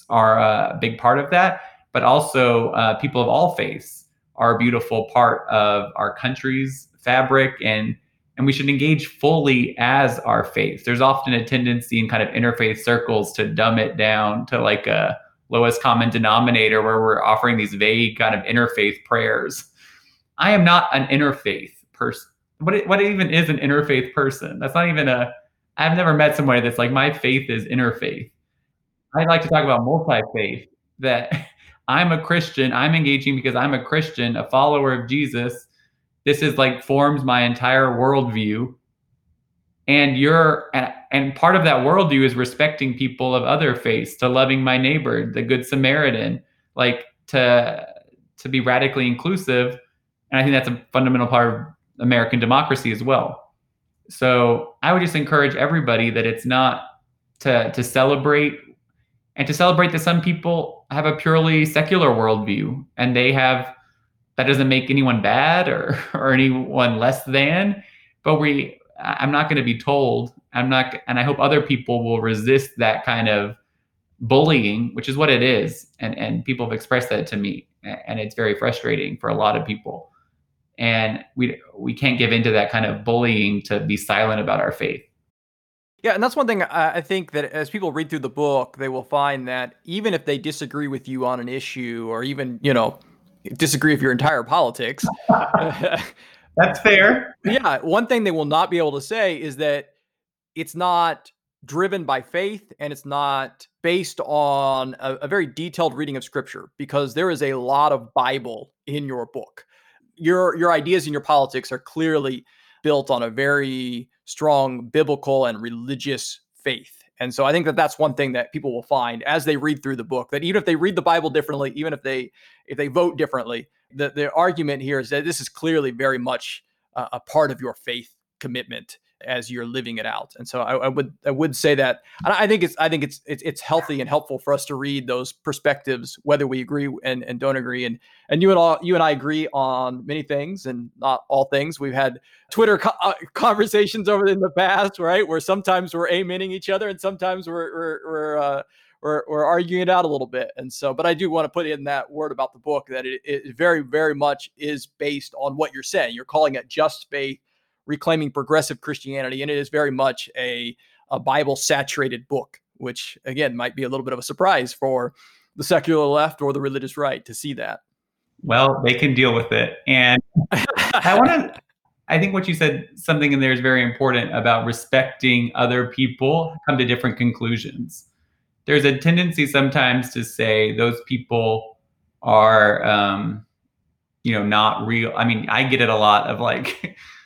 are 0.09 0.39
a 0.39 0.79
big 0.81 0.99
part 0.99 1.19
of 1.19 1.31
that 1.31 1.61
but 1.93 2.03
also 2.03 2.71
uh, 2.71 2.95
people 3.01 3.21
of 3.21 3.29
all 3.29 3.55
faiths 3.55 4.07
are 4.37 4.55
a 4.55 4.59
beautiful 4.59 5.05
part 5.13 5.49
of 5.51 5.91
our 5.97 6.15
country's 6.15 6.89
fabric 7.03 7.55
and 7.63 7.97
and 8.41 8.47
we 8.47 8.55
should 8.55 8.71
engage 8.71 9.07
fully 9.07 9.77
as 9.77 10.19
our 10.21 10.45
faith. 10.45 10.87
There's 10.87 11.03
often 11.03 11.35
a 11.35 11.45
tendency 11.45 11.99
in 11.99 12.09
kind 12.09 12.23
of 12.23 12.31
interfaith 12.31 12.79
circles 12.79 13.35
to 13.35 13.47
dumb 13.47 13.79
it 13.79 13.99
down 13.99 14.47
to 14.47 14.59
like 14.59 14.87
a 14.87 15.19
lowest 15.51 15.83
common 15.83 16.09
denominator 16.09 16.81
where 16.81 17.03
we're 17.03 17.23
offering 17.23 17.59
these 17.59 17.75
vague 17.75 18.17
kind 18.17 18.35
of 18.35 18.43
interfaith 18.45 19.05
prayers. 19.05 19.67
I 20.39 20.53
am 20.53 20.65
not 20.65 20.89
an 20.95 21.07
interfaith 21.09 21.75
person. 21.93 22.31
What, 22.61 22.87
what 22.87 23.01
even 23.01 23.31
is 23.31 23.49
an 23.49 23.59
interfaith 23.59 24.13
person? 24.15 24.59
That's 24.59 24.75
not 24.75 24.89
even 24.89 25.09
a, 25.09 25.33
I've 25.77 25.97
never 25.97 26.15
met 26.15 26.37
somebody 26.37 26.61
that's 26.61 26.79
like, 26.79 26.93
my 26.93 27.13
faith 27.13 27.49
is 27.51 27.65
interfaith. 27.65 28.31
I'd 29.17 29.29
like 29.29 29.43
to 29.43 29.49
talk 29.49 29.65
about 29.65 29.85
multi 29.85 30.21
faith, 30.35 30.69
that 30.99 31.49
I'm 31.89 32.13
a 32.13 32.23
Christian, 32.23 32.73
I'm 32.73 32.95
engaging 32.95 33.35
because 33.35 33.57
I'm 33.57 33.75
a 33.75 33.83
Christian, 33.83 34.37
a 34.37 34.49
follower 34.49 34.93
of 34.93 35.09
Jesus. 35.09 35.67
This 36.25 36.43
is 36.43 36.59
like 36.59 36.85
forms 36.85 37.25
my 37.25 37.43
entire 37.43 37.87
worldview. 37.87 38.75
And 39.89 40.17
you're, 40.17 40.71
and 41.11 41.35
part 41.35 41.57
of 41.57 41.65
that 41.65 41.79
worldview 41.79 42.25
is 42.25 42.37
respecting 42.37 42.97
people 42.97 43.35
of 43.35 43.43
other 43.43 43.75
faiths, 43.75 44.17
to 44.19 44.29
loving 44.29 44.63
my 44.63 44.79
neighbor, 44.79 45.33
the 45.33 45.43
Good 45.43 45.67
Samaritan, 45.67 46.43
like 46.77 47.07
to 47.29 47.87
to 48.39 48.49
be 48.49 48.61
radically 48.61 49.07
inclusive. 49.07 49.79
And 50.31 50.41
I 50.41 50.43
think 50.43 50.53
that's 50.53 50.69
a 50.69 50.83
fundamental 50.93 51.27
part 51.27 51.55
of 51.55 51.67
American 52.01 52.41
democracy 52.41 52.93
as 52.93 53.03
well. 53.03 53.53
So 54.09 54.75
I 54.83 54.93
would 54.93 55.03
just 55.03 55.15
encourage 55.15 55.55
everybody 55.55 56.11
that 56.11 56.27
it's 56.27 56.45
not 56.45 56.83
to 57.41 57.71
to 57.73 57.83
celebrate 57.83 58.59
and 59.37 59.47
to 59.47 59.55
celebrate 59.55 59.93
that 59.93 60.01
some 60.01 60.21
people 60.21 60.87
have 60.91 61.07
a 61.07 61.15
purely 61.17 61.65
secular 61.65 62.09
worldview 62.09 62.85
and 62.97 63.15
they 63.15 63.33
have 63.33 63.75
that 64.37 64.47
doesn't 64.47 64.69
make 64.69 64.91
anyone 64.91 65.23
bad 65.23 65.69
or 65.69 65.99
or 66.15 66.33
anyone 66.33 66.99
less 66.99 67.25
than. 67.25 67.83
But 68.25 68.41
we 68.41 68.81
I'm 68.99 69.31
not 69.31 69.49
going 69.49 69.57
to 69.57 69.63
be 69.63 69.79
told. 69.79 70.33
I'm 70.53 70.69
not, 70.69 70.95
and 71.07 71.19
I 71.19 71.23
hope 71.23 71.39
other 71.39 71.63
people 71.63 72.05
will 72.05 72.21
resist 72.21 72.73
that 72.79 73.05
kind 73.05 73.29
of 73.29 73.57
bullying, 74.21 74.91
which 74.95 75.09
is 75.09 75.17
what 75.17 75.31
it 75.31 75.43
is. 75.43 75.87
And 76.01 76.19
and 76.19 76.45
people 76.45 76.67
have 76.67 76.73
expressed 76.73 77.09
that 77.11 77.27
to 77.29 77.37
me, 77.37 77.69
and 77.85 78.19
it's 78.19 78.35
very 78.35 78.59
frustrating 78.59 79.17
for 79.17 79.31
a 79.31 79.35
lot 79.35 79.57
of 79.57 79.65
people 79.65 80.10
and 80.81 81.23
we 81.37 81.61
we 81.79 81.95
can't 81.95 82.19
give 82.19 82.33
into 82.33 82.51
that 82.51 82.73
kind 82.73 82.87
of 82.87 83.05
bullying 83.05 83.63
to 83.63 83.79
be 83.81 83.97
silent 83.97 84.41
about 84.41 84.61
our 84.61 84.73
faith. 84.73 85.03
Yeah, 86.03 86.15
and 86.15 86.23
that's 86.23 86.35
one 86.35 86.47
thing 86.47 86.63
I 86.63 87.03
think 87.03 87.33
that 87.33 87.45
as 87.53 87.69
people 87.69 87.93
read 87.93 88.09
through 88.09 88.21
the 88.21 88.31
book, 88.31 88.79
they 88.79 88.89
will 88.89 89.03
find 89.03 89.47
that 89.49 89.75
even 89.85 90.15
if 90.15 90.25
they 90.25 90.39
disagree 90.39 90.89
with 90.89 91.07
you 91.07 91.27
on 91.27 91.41
an 91.41 91.49
issue, 91.49 92.07
or 92.09 92.25
even 92.25 92.59
you 92.63 92.73
know 92.73 92.99
disagree 93.59 93.93
with 93.93 94.01
your 94.01 94.11
entire 94.11 94.43
politics, 94.43 95.05
that's 96.57 96.81
fair. 96.81 97.37
Yeah, 97.45 97.79
one 97.79 98.07
thing 98.07 98.25
they 98.25 98.31
will 98.31 98.45
not 98.47 98.71
be 98.71 98.79
able 98.79 98.93
to 98.93 99.01
say 99.01 99.41
is 99.41 99.57
that 99.57 99.91
it's 100.55 100.75
not 100.75 101.31
driven 101.67 102.05
by 102.05 102.23
faith 102.23 102.73
and 102.79 102.93
it's 102.93 103.05
not 103.05 103.67
based 103.83 104.21
on 104.21 104.97
a, 105.01 105.15
a 105.17 105.29
very 105.29 105.47
detailed 105.47 105.95
reading 105.95 106.17
of 106.17 106.25
scripture 106.25 106.71
because 106.79 107.13
there 107.13 107.31
is 107.31 107.43
a 107.43 107.55
lot 107.55 107.93
of 107.93 108.13
Bible 108.15 108.73
in 108.87 109.05
your 109.05 109.27
book 109.27 109.67
your 110.21 110.57
your 110.57 110.73
ideas 110.73 111.07
and 111.07 111.13
your 111.13 111.23
politics 111.23 111.73
are 111.73 111.79
clearly 111.79 112.45
built 112.83 113.11
on 113.11 113.23
a 113.23 113.31
very 113.31 114.09
strong 114.25 114.87
biblical 114.87 115.47
and 115.47 115.61
religious 115.61 116.41
faith. 116.55 117.03
And 117.19 117.35
so 117.35 117.45
I 117.45 117.53
think 117.53 117.67
that 117.67 117.77
that's 117.77 117.99
one 117.99 118.15
thing 118.15 118.33
that 118.33 118.53
people 118.53 118.73
will 118.73 118.83
find 118.83 119.23
as 119.25 119.45
they 119.45 119.57
read 119.57 119.83
through 119.83 119.97
the 119.97 120.05
book 120.05 120.31
that 120.31 120.43
even 120.43 120.59
if 120.59 120.65
they 120.65 120.77
read 120.77 120.97
the 120.97 121.03
Bible 121.03 121.29
differently, 121.29 121.73
even 121.75 121.93
if 121.93 122.03
they 122.03 122.31
if 122.67 122.77
they 122.79 122.89
vote 122.89 123.19
differently, 123.19 123.69
the 123.95 124.11
the 124.11 124.33
argument 124.33 124.83
here 124.83 125.01
is 125.01 125.11
that 125.11 125.25
this 125.25 125.41
is 125.41 125.49
clearly 125.49 125.91
very 125.91 126.19
much 126.19 126.65
a, 126.95 127.09
a 127.15 127.21
part 127.21 127.51
of 127.51 127.61
your 127.61 127.75
faith 127.75 128.15
commitment 128.39 128.99
as 129.27 129.51
you're 129.51 129.67
living 129.67 129.99
it 129.99 130.07
out. 130.07 130.35
And 130.39 130.47
so 130.47 130.63
I, 130.63 130.77
I, 130.77 130.89
would 130.89 131.13
I 131.25 131.31
would 131.31 131.55
say 131.55 131.75
that 131.75 132.03
I 132.25 132.47
think 132.47 132.63
it's 132.63 132.77
I 132.79 132.89
think 132.89 133.05
it's, 133.05 133.21
it's 133.27 133.43
it's 133.43 133.61
healthy 133.61 134.01
and 134.01 134.09
helpful 134.09 134.39
for 134.39 134.53
us 134.53 134.65
to 134.67 134.75
read 134.75 135.07
those 135.07 135.33
perspectives, 135.33 136.19
whether 136.23 136.47
we 136.47 136.61
agree 136.61 136.89
and, 137.03 137.23
and 137.25 137.41
don't 137.41 137.57
agree. 137.57 137.85
And 137.85 137.99
and 138.29 138.43
you 138.43 138.51
and 138.51 138.59
all 138.59 138.79
you 138.83 138.95
and 138.95 139.03
I 139.03 139.11
agree 139.11 139.49
on 139.53 140.05
many 140.07 140.23
things 140.23 140.67
and 140.67 140.91
not 140.99 141.25
all 141.29 141.47
things. 141.47 141.81
We've 141.81 141.93
had 141.93 142.21
Twitter 142.51 142.79
co- 142.79 142.93
uh, 143.03 143.15
conversations 143.35 144.09
over 144.09 144.27
in 144.27 144.41
the 144.41 144.51
past, 144.51 144.99
right, 144.99 145.27
where 145.27 145.41
sometimes 145.41 145.95
we're 145.95 146.09
amening 146.09 146.51
each 146.51 146.71
other 146.71 146.89
and 146.89 147.01
sometimes 147.01 147.47
we're 147.47 147.75
we're, 147.75 148.01
we're 148.05 148.39
uh, 148.39 148.63
we're, 149.03 149.23
we're 149.29 149.45
arguing 149.45 149.83
it 149.83 149.89
out 149.89 150.05
a 150.05 150.09
little 150.09 150.27
bit. 150.27 150.51
And 150.57 150.73
so, 150.73 150.93
but 150.93 151.07
I 151.07 151.15
do 151.15 151.31
want 151.31 151.47
to 151.47 151.49
put 151.49 151.67
in 151.67 151.85
that 151.85 152.11
word 152.11 152.33
about 152.33 152.53
the 152.53 152.59
book 152.59 152.87
that 152.89 153.07
it, 153.07 153.21
it 153.25 153.57
very, 153.57 153.81
very 153.81 154.15
much 154.15 154.51
is 154.57 154.87
based 154.87 155.35
on 155.39 155.57
what 155.57 155.73
you're 155.73 155.83
saying. 155.83 156.15
You're 156.15 156.25
calling 156.25 156.55
it 156.55 156.69
just 156.69 157.09
faith 157.11 157.41
reclaiming 157.87 158.31
progressive 158.31 158.81
Christianity, 158.81 159.43
and 159.43 159.51
it 159.51 159.59
is 159.59 159.69
very 159.69 159.91
much 159.91 160.29
a, 160.37 160.77
a 161.11 161.19
Bible 161.19 161.57
saturated 161.57 162.29
book, 162.29 162.61
which 162.77 163.19
again 163.25 163.57
might 163.57 163.77
be 163.77 163.83
a 163.83 163.89
little 163.89 164.05
bit 164.05 164.13
of 164.13 164.19
a 164.19 164.23
surprise 164.23 164.73
for 164.73 165.15
the 165.57 165.65
secular 165.65 166.07
left 166.07 166.41
or 166.41 166.53
the 166.53 166.61
religious 166.61 166.97
right 166.97 167.25
to 167.25 167.35
see 167.35 167.53
that. 167.55 167.81
Well, 168.43 168.81
they 168.85 168.95
can 168.95 169.15
deal 169.15 169.35
with 169.35 169.53
it. 169.53 169.79
And 169.87 170.23
I 170.53 171.15
want 171.17 171.29
to, 171.29 171.61
I 172.09 172.19
think 172.19 172.33
what 172.33 172.49
you 172.49 172.55
said, 172.55 172.89
something 172.95 173.33
in 173.33 173.41
there 173.41 173.53
is 173.53 173.61
very 173.61 173.83
important 173.83 174.35
about 174.35 174.65
respecting 174.65 175.53
other 175.55 175.87
people, 175.89 176.57
come 176.67 176.79
to 176.79 176.85
different 176.85 177.17
conclusions. 177.17 178.07
There's 178.67 178.85
a 178.85 178.99
tendency 178.99 179.47
sometimes 179.47 180.13
to 180.15 180.25
say 180.25 180.77
those 180.77 181.01
people 181.07 181.79
are, 182.23 182.85
um, 182.85 183.45
you 184.23 184.33
know, 184.33 184.45
not 184.45 184.87
real. 184.87 185.13
I 185.17 185.25
mean, 185.25 185.47
I 185.49 185.65
get 185.65 185.81
it 185.81 185.89
a 185.89 185.97
lot 185.97 186.27
of 186.29 186.41
like, 186.41 186.97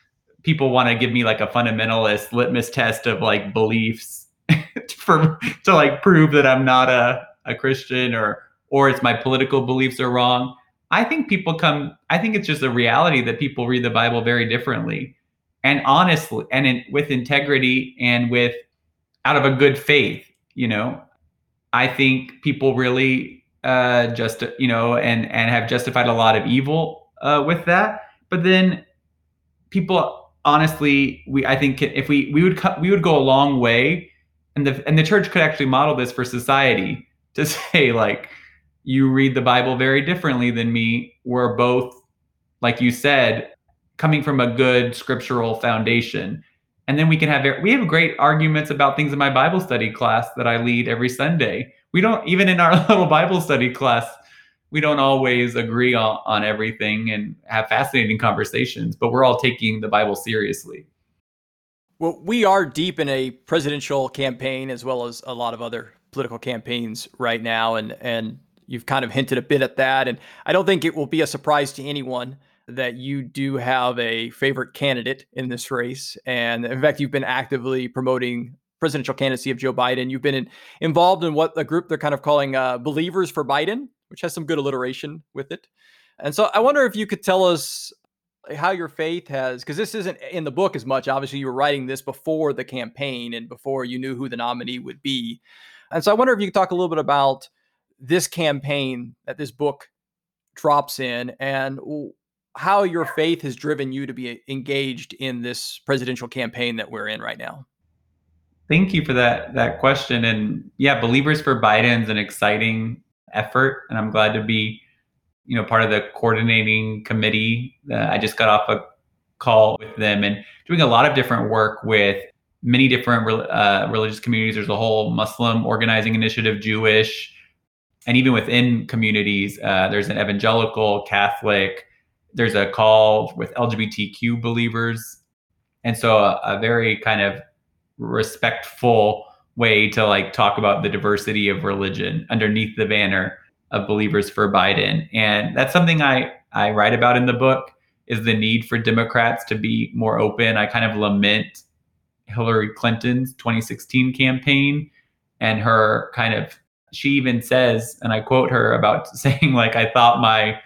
people 0.44 0.70
want 0.70 0.88
to 0.88 0.94
give 0.94 1.10
me 1.10 1.24
like 1.24 1.40
a 1.40 1.46
fundamentalist 1.46 2.32
litmus 2.32 2.70
test 2.70 3.06
of 3.06 3.20
like 3.20 3.52
beliefs 3.52 4.26
for 4.96 5.38
to 5.64 5.74
like 5.74 6.02
prove 6.02 6.30
that 6.32 6.46
I'm 6.46 6.64
not 6.64 6.88
a, 6.88 7.26
a 7.46 7.54
Christian 7.54 8.14
or 8.14 8.42
or 8.68 8.88
it's 8.88 9.02
my 9.02 9.14
political 9.14 9.62
beliefs 9.62 9.98
are 9.98 10.10
wrong. 10.10 10.54
I 10.90 11.02
think 11.02 11.28
people 11.28 11.54
come 11.54 11.96
I 12.10 12.18
think 12.18 12.36
it's 12.36 12.46
just 12.46 12.62
a 12.62 12.70
reality 12.70 13.22
that 13.22 13.40
people 13.40 13.66
read 13.66 13.84
the 13.84 13.90
Bible 13.90 14.22
very 14.22 14.48
differently. 14.48 15.16
And 15.64 15.82
honestly 15.86 16.44
and 16.52 16.66
in, 16.66 16.84
with 16.92 17.10
integrity 17.10 17.96
and 17.98 18.30
with 18.30 18.54
out 19.24 19.36
of 19.36 19.44
a 19.44 19.56
good 19.56 19.78
faith, 19.78 20.24
you 20.54 20.68
know. 20.68 21.02
I 21.72 21.88
think 21.88 22.42
people 22.42 22.76
really 22.76 23.44
uh 23.64 24.08
just 24.08 24.44
you 24.58 24.68
know 24.68 24.96
and 24.96 25.24
and 25.32 25.50
have 25.50 25.68
justified 25.70 26.06
a 26.06 26.12
lot 26.12 26.36
of 26.36 26.46
evil 26.46 27.08
uh 27.22 27.42
with 27.46 27.64
that. 27.64 28.02
But 28.28 28.42
then 28.42 28.84
people 29.70 30.23
honestly, 30.44 31.24
we 31.26 31.46
I 31.46 31.56
think 31.56 31.82
if 31.82 32.08
we 32.08 32.30
we 32.32 32.42
would 32.42 32.60
we 32.80 32.90
would 32.90 33.02
go 33.02 33.16
a 33.16 33.20
long 33.20 33.60
way, 33.60 34.10
and 34.56 34.66
the 34.66 34.86
and 34.86 34.98
the 34.98 35.02
church 35.02 35.30
could 35.30 35.42
actually 35.42 35.66
model 35.66 35.94
this 35.94 36.12
for 36.12 36.24
society 36.24 37.06
to 37.34 37.46
say 37.72 37.92
like 37.92 38.28
you 38.84 39.10
read 39.10 39.34
the 39.34 39.42
Bible 39.42 39.76
very 39.76 40.02
differently 40.02 40.50
than 40.50 40.72
me. 40.72 41.14
We're 41.24 41.56
both, 41.56 42.00
like 42.60 42.80
you 42.80 42.90
said, 42.90 43.50
coming 43.96 44.22
from 44.22 44.40
a 44.40 44.54
good 44.54 44.94
scriptural 44.94 45.54
foundation. 45.56 46.44
And 46.86 46.98
then 46.98 47.08
we 47.08 47.16
can 47.16 47.30
have 47.30 47.46
we 47.62 47.72
have 47.72 47.88
great 47.88 48.14
arguments 48.18 48.70
about 48.70 48.94
things 48.94 49.12
in 49.12 49.18
my 49.18 49.30
Bible 49.30 49.60
study 49.60 49.90
class 49.90 50.28
that 50.36 50.46
I 50.46 50.62
lead 50.62 50.86
every 50.86 51.08
Sunday. 51.08 51.72
We 51.92 52.00
don't 52.00 52.26
even 52.28 52.48
in 52.48 52.60
our 52.60 52.76
little 52.88 53.06
Bible 53.06 53.40
study 53.40 53.72
class 53.72 54.06
we 54.74 54.80
don't 54.80 54.98
always 54.98 55.54
agree 55.54 55.94
on, 55.94 56.18
on 56.26 56.42
everything 56.42 57.12
and 57.12 57.36
have 57.44 57.68
fascinating 57.68 58.18
conversations, 58.18 58.96
but 58.96 59.12
we're 59.12 59.24
all 59.24 59.38
taking 59.38 59.80
the 59.80 59.86
Bible 59.86 60.16
seriously. 60.16 60.84
Well, 62.00 62.20
we 62.24 62.44
are 62.44 62.66
deep 62.66 62.98
in 62.98 63.08
a 63.08 63.30
presidential 63.30 64.08
campaign 64.08 64.70
as 64.70 64.84
well 64.84 65.06
as 65.06 65.22
a 65.28 65.32
lot 65.32 65.54
of 65.54 65.62
other 65.62 65.92
political 66.10 66.40
campaigns 66.40 67.08
right 67.18 67.40
now, 67.40 67.76
and 67.76 67.92
and 68.00 68.40
you've 68.66 68.84
kind 68.84 69.04
of 69.04 69.12
hinted 69.12 69.38
a 69.38 69.42
bit 69.42 69.62
at 69.62 69.76
that. 69.76 70.08
And 70.08 70.18
I 70.44 70.52
don't 70.52 70.66
think 70.66 70.84
it 70.84 70.96
will 70.96 71.06
be 71.06 71.20
a 71.20 71.26
surprise 71.26 71.72
to 71.74 71.84
anyone 71.84 72.36
that 72.66 72.96
you 72.96 73.22
do 73.22 73.54
have 73.54 73.96
a 74.00 74.30
favorite 74.30 74.74
candidate 74.74 75.26
in 75.34 75.48
this 75.48 75.70
race, 75.70 76.16
and 76.26 76.66
in 76.66 76.82
fact, 76.82 76.98
you've 76.98 77.12
been 77.12 77.22
actively 77.22 77.86
promoting 77.86 78.56
presidential 78.80 79.14
candidacy 79.14 79.52
of 79.52 79.56
Joe 79.56 79.72
Biden. 79.72 80.10
You've 80.10 80.20
been 80.20 80.34
in, 80.34 80.50
involved 80.80 81.22
in 81.22 81.32
what 81.32 81.54
the 81.54 81.62
group 81.62 81.88
they're 81.88 81.96
kind 81.96 82.12
of 82.12 82.22
calling 82.22 82.56
uh, 82.56 82.78
"Believers 82.78 83.30
for 83.30 83.44
Biden," 83.44 83.86
which 84.14 84.20
has 84.20 84.32
some 84.32 84.46
good 84.46 84.58
alliteration 84.58 85.20
with 85.34 85.50
it. 85.50 85.66
And 86.20 86.32
so 86.32 86.48
I 86.54 86.60
wonder 86.60 86.86
if 86.86 86.94
you 86.94 87.04
could 87.04 87.20
tell 87.20 87.42
us 87.42 87.92
eh, 88.48 88.54
how 88.54 88.70
your 88.70 88.86
faith 88.86 89.26
has, 89.26 89.64
because 89.64 89.76
this 89.76 89.92
isn't 89.92 90.16
in 90.30 90.44
the 90.44 90.52
book 90.52 90.76
as 90.76 90.86
much. 90.86 91.08
Obviously, 91.08 91.40
you 91.40 91.46
were 91.46 91.52
writing 91.52 91.86
this 91.86 92.00
before 92.00 92.52
the 92.52 92.62
campaign 92.62 93.34
and 93.34 93.48
before 93.48 93.84
you 93.84 93.98
knew 93.98 94.14
who 94.14 94.28
the 94.28 94.36
nominee 94.36 94.78
would 94.78 95.02
be. 95.02 95.40
And 95.90 96.04
so 96.04 96.12
I 96.12 96.14
wonder 96.14 96.32
if 96.32 96.38
you 96.38 96.46
could 96.46 96.54
talk 96.54 96.70
a 96.70 96.76
little 96.76 96.88
bit 96.88 96.98
about 96.98 97.48
this 97.98 98.28
campaign 98.28 99.16
that 99.26 99.36
this 99.36 99.50
book 99.50 99.88
drops 100.54 101.00
in 101.00 101.34
and 101.40 101.80
how 102.54 102.84
your 102.84 103.06
faith 103.06 103.42
has 103.42 103.56
driven 103.56 103.90
you 103.90 104.06
to 104.06 104.12
be 104.12 104.42
engaged 104.46 105.12
in 105.14 105.42
this 105.42 105.80
presidential 105.80 106.28
campaign 106.28 106.76
that 106.76 106.88
we're 106.88 107.08
in 107.08 107.20
right 107.20 107.38
now. 107.38 107.66
Thank 108.68 108.94
you 108.94 109.04
for 109.04 109.12
that 109.12 109.54
that 109.54 109.80
question. 109.80 110.24
And 110.24 110.70
yeah, 110.78 111.00
Believers 111.00 111.42
for 111.42 111.60
Biden's 111.60 112.08
an 112.08 112.16
exciting 112.16 113.02
effort, 113.34 113.82
and 113.88 113.98
I'm 113.98 114.10
glad 114.10 114.32
to 114.32 114.42
be, 114.42 114.80
you 115.46 115.56
know, 115.56 115.64
part 115.64 115.82
of 115.82 115.90
the 115.90 116.08
coordinating 116.14 117.04
committee. 117.04 117.74
Uh, 117.90 118.08
I 118.10 118.18
just 118.18 118.36
got 118.36 118.48
off 118.48 118.68
a 118.68 118.84
call 119.38 119.76
with 119.78 119.94
them 119.96 120.24
and 120.24 120.44
doing 120.66 120.80
a 120.80 120.86
lot 120.86 121.06
of 121.08 121.14
different 121.14 121.50
work 121.50 121.82
with 121.84 122.24
many 122.62 122.88
different 122.88 123.28
uh, 123.28 123.88
religious 123.90 124.18
communities. 124.18 124.54
There's 124.54 124.68
a 124.68 124.76
whole 124.76 125.10
Muslim 125.10 125.66
organizing 125.66 126.14
initiative, 126.14 126.60
Jewish, 126.60 127.34
and 128.06 128.16
even 128.16 128.32
within 128.32 128.86
communities, 128.86 129.58
uh, 129.62 129.88
there's 129.88 130.08
an 130.08 130.18
evangelical, 130.18 131.02
Catholic. 131.02 131.84
There's 132.34 132.54
a 132.54 132.70
call 132.70 133.32
with 133.36 133.52
LGBTQ 133.54 134.42
believers, 134.42 135.18
and 135.84 135.96
so 135.96 136.18
a, 136.18 136.40
a 136.44 136.58
very 136.58 136.98
kind 136.98 137.20
of 137.20 137.40
respectful 137.98 139.24
way 139.56 139.88
to 139.90 140.06
like 140.06 140.32
talk 140.32 140.58
about 140.58 140.82
the 140.82 140.88
diversity 140.88 141.48
of 141.48 141.64
religion 141.64 142.26
underneath 142.30 142.76
the 142.76 142.86
banner 142.86 143.38
of 143.70 143.86
believers 143.86 144.30
for 144.30 144.50
Biden. 144.50 145.08
And 145.12 145.56
that's 145.56 145.72
something 145.72 146.02
I 146.02 146.32
I 146.52 146.70
write 146.70 146.94
about 146.94 147.16
in 147.16 147.26
the 147.26 147.32
book 147.32 147.72
is 148.06 148.24
the 148.24 148.34
need 148.34 148.66
for 148.66 148.78
Democrats 148.78 149.44
to 149.46 149.54
be 149.54 149.90
more 149.94 150.18
open. 150.18 150.56
I 150.56 150.66
kind 150.66 150.84
of 150.84 150.96
lament 150.96 151.64
Hillary 152.26 152.70
Clinton's 152.74 153.34
2016 153.34 154.12
campaign 154.14 154.90
and 155.40 155.60
her 155.60 156.10
kind 156.14 156.34
of 156.34 156.58
she 156.92 157.10
even 157.10 157.42
says 157.42 157.98
and 158.02 158.12
I 158.12 158.20
quote 158.20 158.50
her 158.50 158.72
about 158.72 159.08
saying 159.16 159.52
like 159.54 159.76
I 159.76 159.90
thought 159.90 160.20
my 160.20 160.58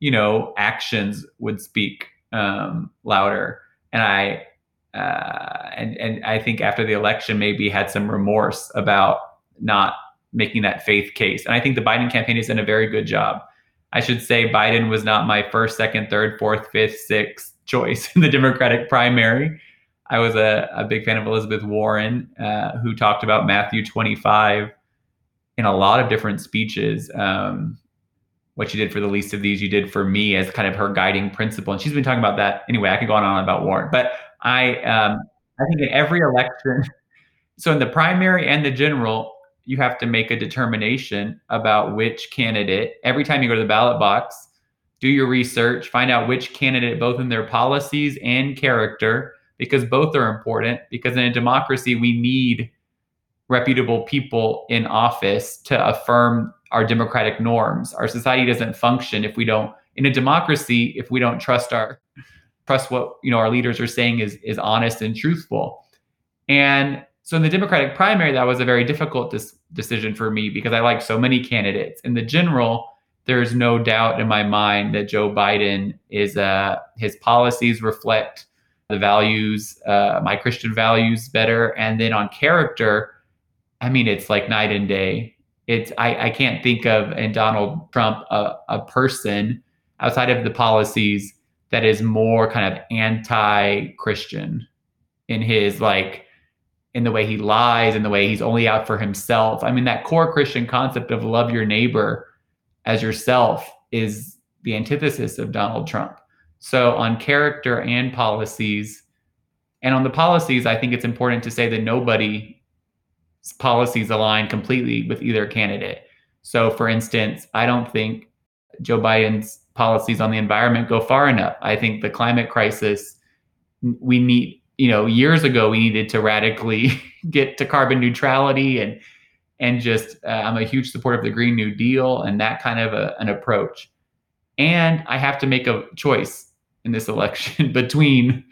you 0.00 0.10
know 0.10 0.52
actions 0.56 1.24
would 1.38 1.60
speak 1.60 2.08
um, 2.32 2.90
louder 3.04 3.60
and 3.92 4.02
I 4.02 4.42
uh, 4.96 5.70
and 5.76 5.96
and 5.98 6.24
I 6.24 6.38
think 6.38 6.60
after 6.60 6.86
the 6.86 6.94
election 6.94 7.38
maybe 7.38 7.68
had 7.68 7.90
some 7.90 8.10
remorse 8.10 8.70
about 8.74 9.18
not 9.60 9.94
making 10.32 10.62
that 10.62 10.84
faith 10.84 11.14
case. 11.14 11.44
And 11.46 11.54
I 11.54 11.60
think 11.60 11.76
the 11.76 11.82
Biden 11.82 12.10
campaign 12.10 12.36
has 12.36 12.48
done 12.48 12.58
a 12.58 12.64
very 12.64 12.86
good 12.86 13.06
job. 13.06 13.42
I 13.92 14.00
should 14.00 14.22
say 14.22 14.48
Biden 14.48 14.90
was 14.90 15.04
not 15.04 15.26
my 15.26 15.48
first, 15.50 15.76
second, 15.76 16.10
third, 16.10 16.38
fourth, 16.38 16.68
fifth, 16.70 16.98
sixth 17.00 17.54
choice 17.64 18.10
in 18.14 18.20
the 18.22 18.28
Democratic 18.28 18.88
primary. 18.88 19.60
I 20.08 20.18
was 20.18 20.34
a, 20.34 20.68
a 20.72 20.84
big 20.84 21.04
fan 21.04 21.16
of 21.16 21.26
Elizabeth 21.26 21.62
Warren, 21.62 22.28
uh, 22.38 22.78
who 22.78 22.94
talked 22.94 23.24
about 23.24 23.46
Matthew 23.46 23.84
25 23.84 24.70
in 25.58 25.64
a 25.64 25.74
lot 25.74 26.00
of 26.00 26.08
different 26.08 26.40
speeches. 26.40 27.10
Um, 27.14 27.78
what 28.54 28.72
you 28.72 28.82
did 28.82 28.92
for 28.92 29.00
the 29.00 29.06
least 29.06 29.34
of 29.34 29.42
these, 29.42 29.60
you 29.60 29.68
did 29.68 29.92
for 29.92 30.04
me 30.04 30.36
as 30.36 30.50
kind 30.50 30.68
of 30.68 30.76
her 30.76 30.92
guiding 30.92 31.30
principle. 31.30 31.72
And 31.72 31.82
she's 31.82 31.92
been 31.92 32.04
talking 32.04 32.20
about 32.20 32.36
that 32.36 32.62
anyway. 32.68 32.90
I 32.90 32.96
could 32.96 33.08
go 33.08 33.14
on 33.14 33.22
and 33.22 33.32
on 33.32 33.42
about 33.42 33.64
Warren, 33.64 33.88
but 33.90 34.12
I 34.42 34.76
um, 34.82 35.20
I 35.58 35.64
think 35.68 35.80
in 35.80 35.88
every 35.90 36.20
election, 36.20 36.84
so 37.56 37.72
in 37.72 37.78
the 37.78 37.86
primary 37.86 38.46
and 38.46 38.64
the 38.64 38.70
general, 38.70 39.34
you 39.64 39.76
have 39.78 39.98
to 39.98 40.06
make 40.06 40.30
a 40.30 40.36
determination 40.36 41.40
about 41.50 41.96
which 41.96 42.30
candidate. 42.30 42.94
Every 43.02 43.24
time 43.24 43.42
you 43.42 43.48
go 43.48 43.54
to 43.54 43.60
the 43.60 43.66
ballot 43.66 43.98
box, 43.98 44.48
do 45.00 45.08
your 45.08 45.26
research, 45.26 45.88
find 45.88 46.10
out 46.10 46.28
which 46.28 46.52
candidate, 46.52 46.98
both 46.98 47.20
in 47.20 47.28
their 47.28 47.46
policies 47.46 48.18
and 48.22 48.56
character, 48.56 49.34
because 49.58 49.84
both 49.84 50.14
are 50.14 50.34
important. 50.34 50.80
Because 50.90 51.16
in 51.16 51.24
a 51.24 51.32
democracy, 51.32 51.94
we 51.94 52.18
need 52.18 52.70
reputable 53.48 54.02
people 54.02 54.66
in 54.68 54.86
office 54.86 55.58
to 55.58 55.86
affirm 55.86 56.52
our 56.72 56.84
democratic 56.84 57.40
norms. 57.40 57.94
Our 57.94 58.08
society 58.08 58.50
doesn't 58.50 58.76
function 58.76 59.24
if 59.24 59.36
we 59.36 59.44
don't, 59.44 59.72
in 59.96 60.06
a 60.06 60.12
democracy, 60.12 60.94
if 60.96 61.10
we 61.10 61.20
don't 61.20 61.38
trust 61.38 61.72
our 61.72 62.00
trust 62.66 62.90
what 62.90 63.14
you 63.22 63.30
know 63.30 63.38
our 63.38 63.50
leaders 63.50 63.80
are 63.80 63.86
saying 63.86 64.20
is 64.20 64.36
is 64.42 64.58
honest 64.58 65.02
and 65.02 65.16
truthful. 65.16 65.84
And 66.48 67.04
so 67.22 67.36
in 67.36 67.42
the 67.42 67.48
Democratic 67.48 67.96
primary, 67.96 68.32
that 68.32 68.44
was 68.44 68.60
a 68.60 68.64
very 68.64 68.84
difficult 68.84 69.32
dis- 69.32 69.56
decision 69.72 70.14
for 70.14 70.30
me 70.30 70.48
because 70.48 70.72
I 70.72 70.80
like 70.80 71.02
so 71.02 71.18
many 71.18 71.42
candidates. 71.42 72.00
In 72.02 72.14
the 72.14 72.22
general, 72.22 72.88
there's 73.24 73.54
no 73.54 73.78
doubt 73.78 74.20
in 74.20 74.28
my 74.28 74.44
mind 74.44 74.94
that 74.94 75.08
Joe 75.08 75.30
Biden 75.30 75.98
is 76.10 76.36
uh, 76.36 76.76
his 76.96 77.16
policies 77.16 77.82
reflect 77.82 78.46
the 78.88 78.98
values, 78.98 79.80
uh, 79.86 80.20
my 80.22 80.36
Christian 80.36 80.72
values 80.72 81.28
better. 81.28 81.76
And 81.76 82.00
then 82.00 82.12
on 82.12 82.28
character, 82.28 83.14
I 83.80 83.88
mean, 83.88 84.06
it's 84.06 84.30
like 84.30 84.48
night 84.48 84.70
and 84.70 84.86
day. 84.88 85.36
It's 85.66 85.90
I, 85.98 86.26
I 86.26 86.30
can't 86.30 86.62
think 86.62 86.86
of 86.86 87.10
in 87.18 87.32
Donald 87.32 87.90
Trump 87.92 88.24
a, 88.30 88.54
a 88.68 88.84
person 88.84 89.60
outside 89.98 90.30
of 90.30 90.44
the 90.44 90.50
policies 90.50 91.34
that 91.70 91.84
is 91.84 92.02
more 92.02 92.50
kind 92.50 92.72
of 92.72 92.80
anti-Christian 92.90 94.66
in 95.28 95.42
his 95.42 95.80
like 95.80 96.24
in 96.94 97.04
the 97.04 97.12
way 97.12 97.26
he 97.26 97.36
lies 97.36 97.94
in 97.94 98.02
the 98.02 98.08
way 98.08 98.26
he's 98.26 98.40
only 98.40 98.66
out 98.66 98.86
for 98.86 98.96
himself. 98.96 99.62
I 99.62 99.70
mean 99.70 99.84
that 99.84 100.04
core 100.04 100.32
Christian 100.32 100.66
concept 100.66 101.10
of 101.10 101.24
love 101.24 101.50
your 101.50 101.66
neighbor 101.66 102.28
as 102.84 103.02
yourself 103.02 103.70
is 103.92 104.38
the 104.62 104.74
antithesis 104.76 105.38
of 105.38 105.52
Donald 105.52 105.86
Trump. 105.86 106.18
So 106.58 106.92
on 106.96 107.18
character 107.18 107.82
and 107.82 108.12
policies 108.12 109.02
and 109.82 109.94
on 109.94 110.04
the 110.04 110.10
policies 110.10 110.66
I 110.66 110.76
think 110.76 110.92
it's 110.92 111.04
important 111.04 111.42
to 111.44 111.50
say 111.50 111.68
that 111.68 111.82
nobody 111.82 112.62
policies 113.58 114.10
align 114.10 114.48
completely 114.48 115.06
with 115.08 115.22
either 115.22 115.46
candidate. 115.46 116.02
So 116.42 116.70
for 116.70 116.88
instance, 116.88 117.46
I 117.54 117.66
don't 117.66 117.90
think 117.90 118.28
Joe 118.80 119.00
Biden's 119.00 119.60
policies 119.76 120.20
on 120.20 120.30
the 120.30 120.38
environment 120.38 120.88
go 120.88 121.00
far 121.00 121.28
enough. 121.28 121.56
I 121.60 121.76
think 121.76 122.02
the 122.02 122.10
climate 122.10 122.50
crisis, 122.50 123.14
we 124.00 124.18
need, 124.18 124.62
you 124.78 124.88
know, 124.88 125.06
years 125.06 125.44
ago 125.44 125.70
we 125.70 125.78
needed 125.78 126.08
to 126.10 126.20
radically 126.20 127.00
get 127.30 127.58
to 127.58 127.66
carbon 127.66 128.00
neutrality 128.00 128.80
and 128.80 129.00
and 129.58 129.80
just 129.80 130.22
uh, 130.24 130.28
I'm 130.28 130.56
a 130.58 130.64
huge 130.64 130.90
supporter 130.90 131.18
of 131.18 131.24
the 131.24 131.30
Green 131.30 131.54
New 131.54 131.74
Deal 131.74 132.22
and 132.22 132.38
that 132.40 132.62
kind 132.62 132.78
of 132.78 132.92
a, 132.92 133.14
an 133.18 133.28
approach. 133.30 133.90
And 134.58 135.02
I 135.06 135.16
have 135.16 135.38
to 135.38 135.46
make 135.46 135.66
a 135.66 135.84
choice 135.96 136.50
in 136.84 136.92
this 136.92 137.08
election 137.14 137.72
between 137.72 138.44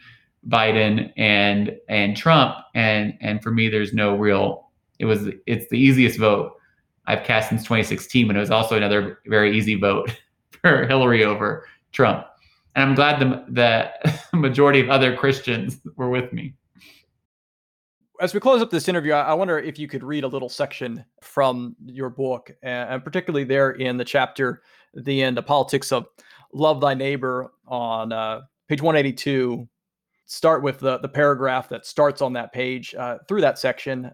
Biden 0.48 1.12
and 1.16 1.76
and 1.88 2.16
Trump, 2.16 2.56
and 2.74 3.16
and 3.20 3.42
for 3.42 3.50
me, 3.50 3.68
there's 3.68 3.94
no 3.94 4.16
real. 4.16 4.70
It 4.98 5.06
was 5.06 5.28
it's 5.46 5.68
the 5.70 5.78
easiest 5.78 6.18
vote 6.18 6.52
I've 7.06 7.24
cast 7.24 7.48
since 7.48 7.62
2016, 7.62 8.26
but 8.26 8.36
it 8.36 8.40
was 8.40 8.50
also 8.50 8.76
another 8.76 9.18
very 9.26 9.56
easy 9.56 9.74
vote 9.74 10.10
for 10.70 10.86
Hillary 10.86 11.24
over 11.24 11.66
Trump. 11.92 12.26
And 12.74 12.88
I'm 12.88 12.94
glad 12.94 13.20
the, 13.20 13.44
the 13.48 14.20
majority 14.36 14.80
of 14.80 14.88
other 14.88 15.14
Christians 15.14 15.78
were 15.96 16.08
with 16.08 16.32
me. 16.32 16.54
As 18.20 18.32
we 18.32 18.40
close 18.40 18.62
up 18.62 18.70
this 18.70 18.88
interview, 18.88 19.12
I 19.12 19.34
wonder 19.34 19.58
if 19.58 19.78
you 19.78 19.88
could 19.88 20.02
read 20.02 20.24
a 20.24 20.28
little 20.28 20.48
section 20.48 21.04
from 21.20 21.76
your 21.84 22.08
book, 22.08 22.50
and 22.62 23.04
particularly 23.04 23.44
there 23.44 23.72
in 23.72 23.96
the 23.96 24.04
chapter, 24.04 24.62
the 24.94 25.22
end, 25.22 25.36
the 25.36 25.42
politics 25.42 25.92
of 25.92 26.06
love 26.52 26.80
thy 26.80 26.94
neighbor 26.94 27.52
on 27.66 28.12
uh, 28.12 28.42
page 28.68 28.80
182. 28.80 29.68
Start 30.26 30.62
with 30.62 30.78
the, 30.78 30.98
the 30.98 31.08
paragraph 31.08 31.68
that 31.68 31.84
starts 31.84 32.22
on 32.22 32.32
that 32.32 32.52
page 32.52 32.94
uh, 32.94 33.18
through 33.28 33.42
that 33.42 33.58
section. 33.58 34.10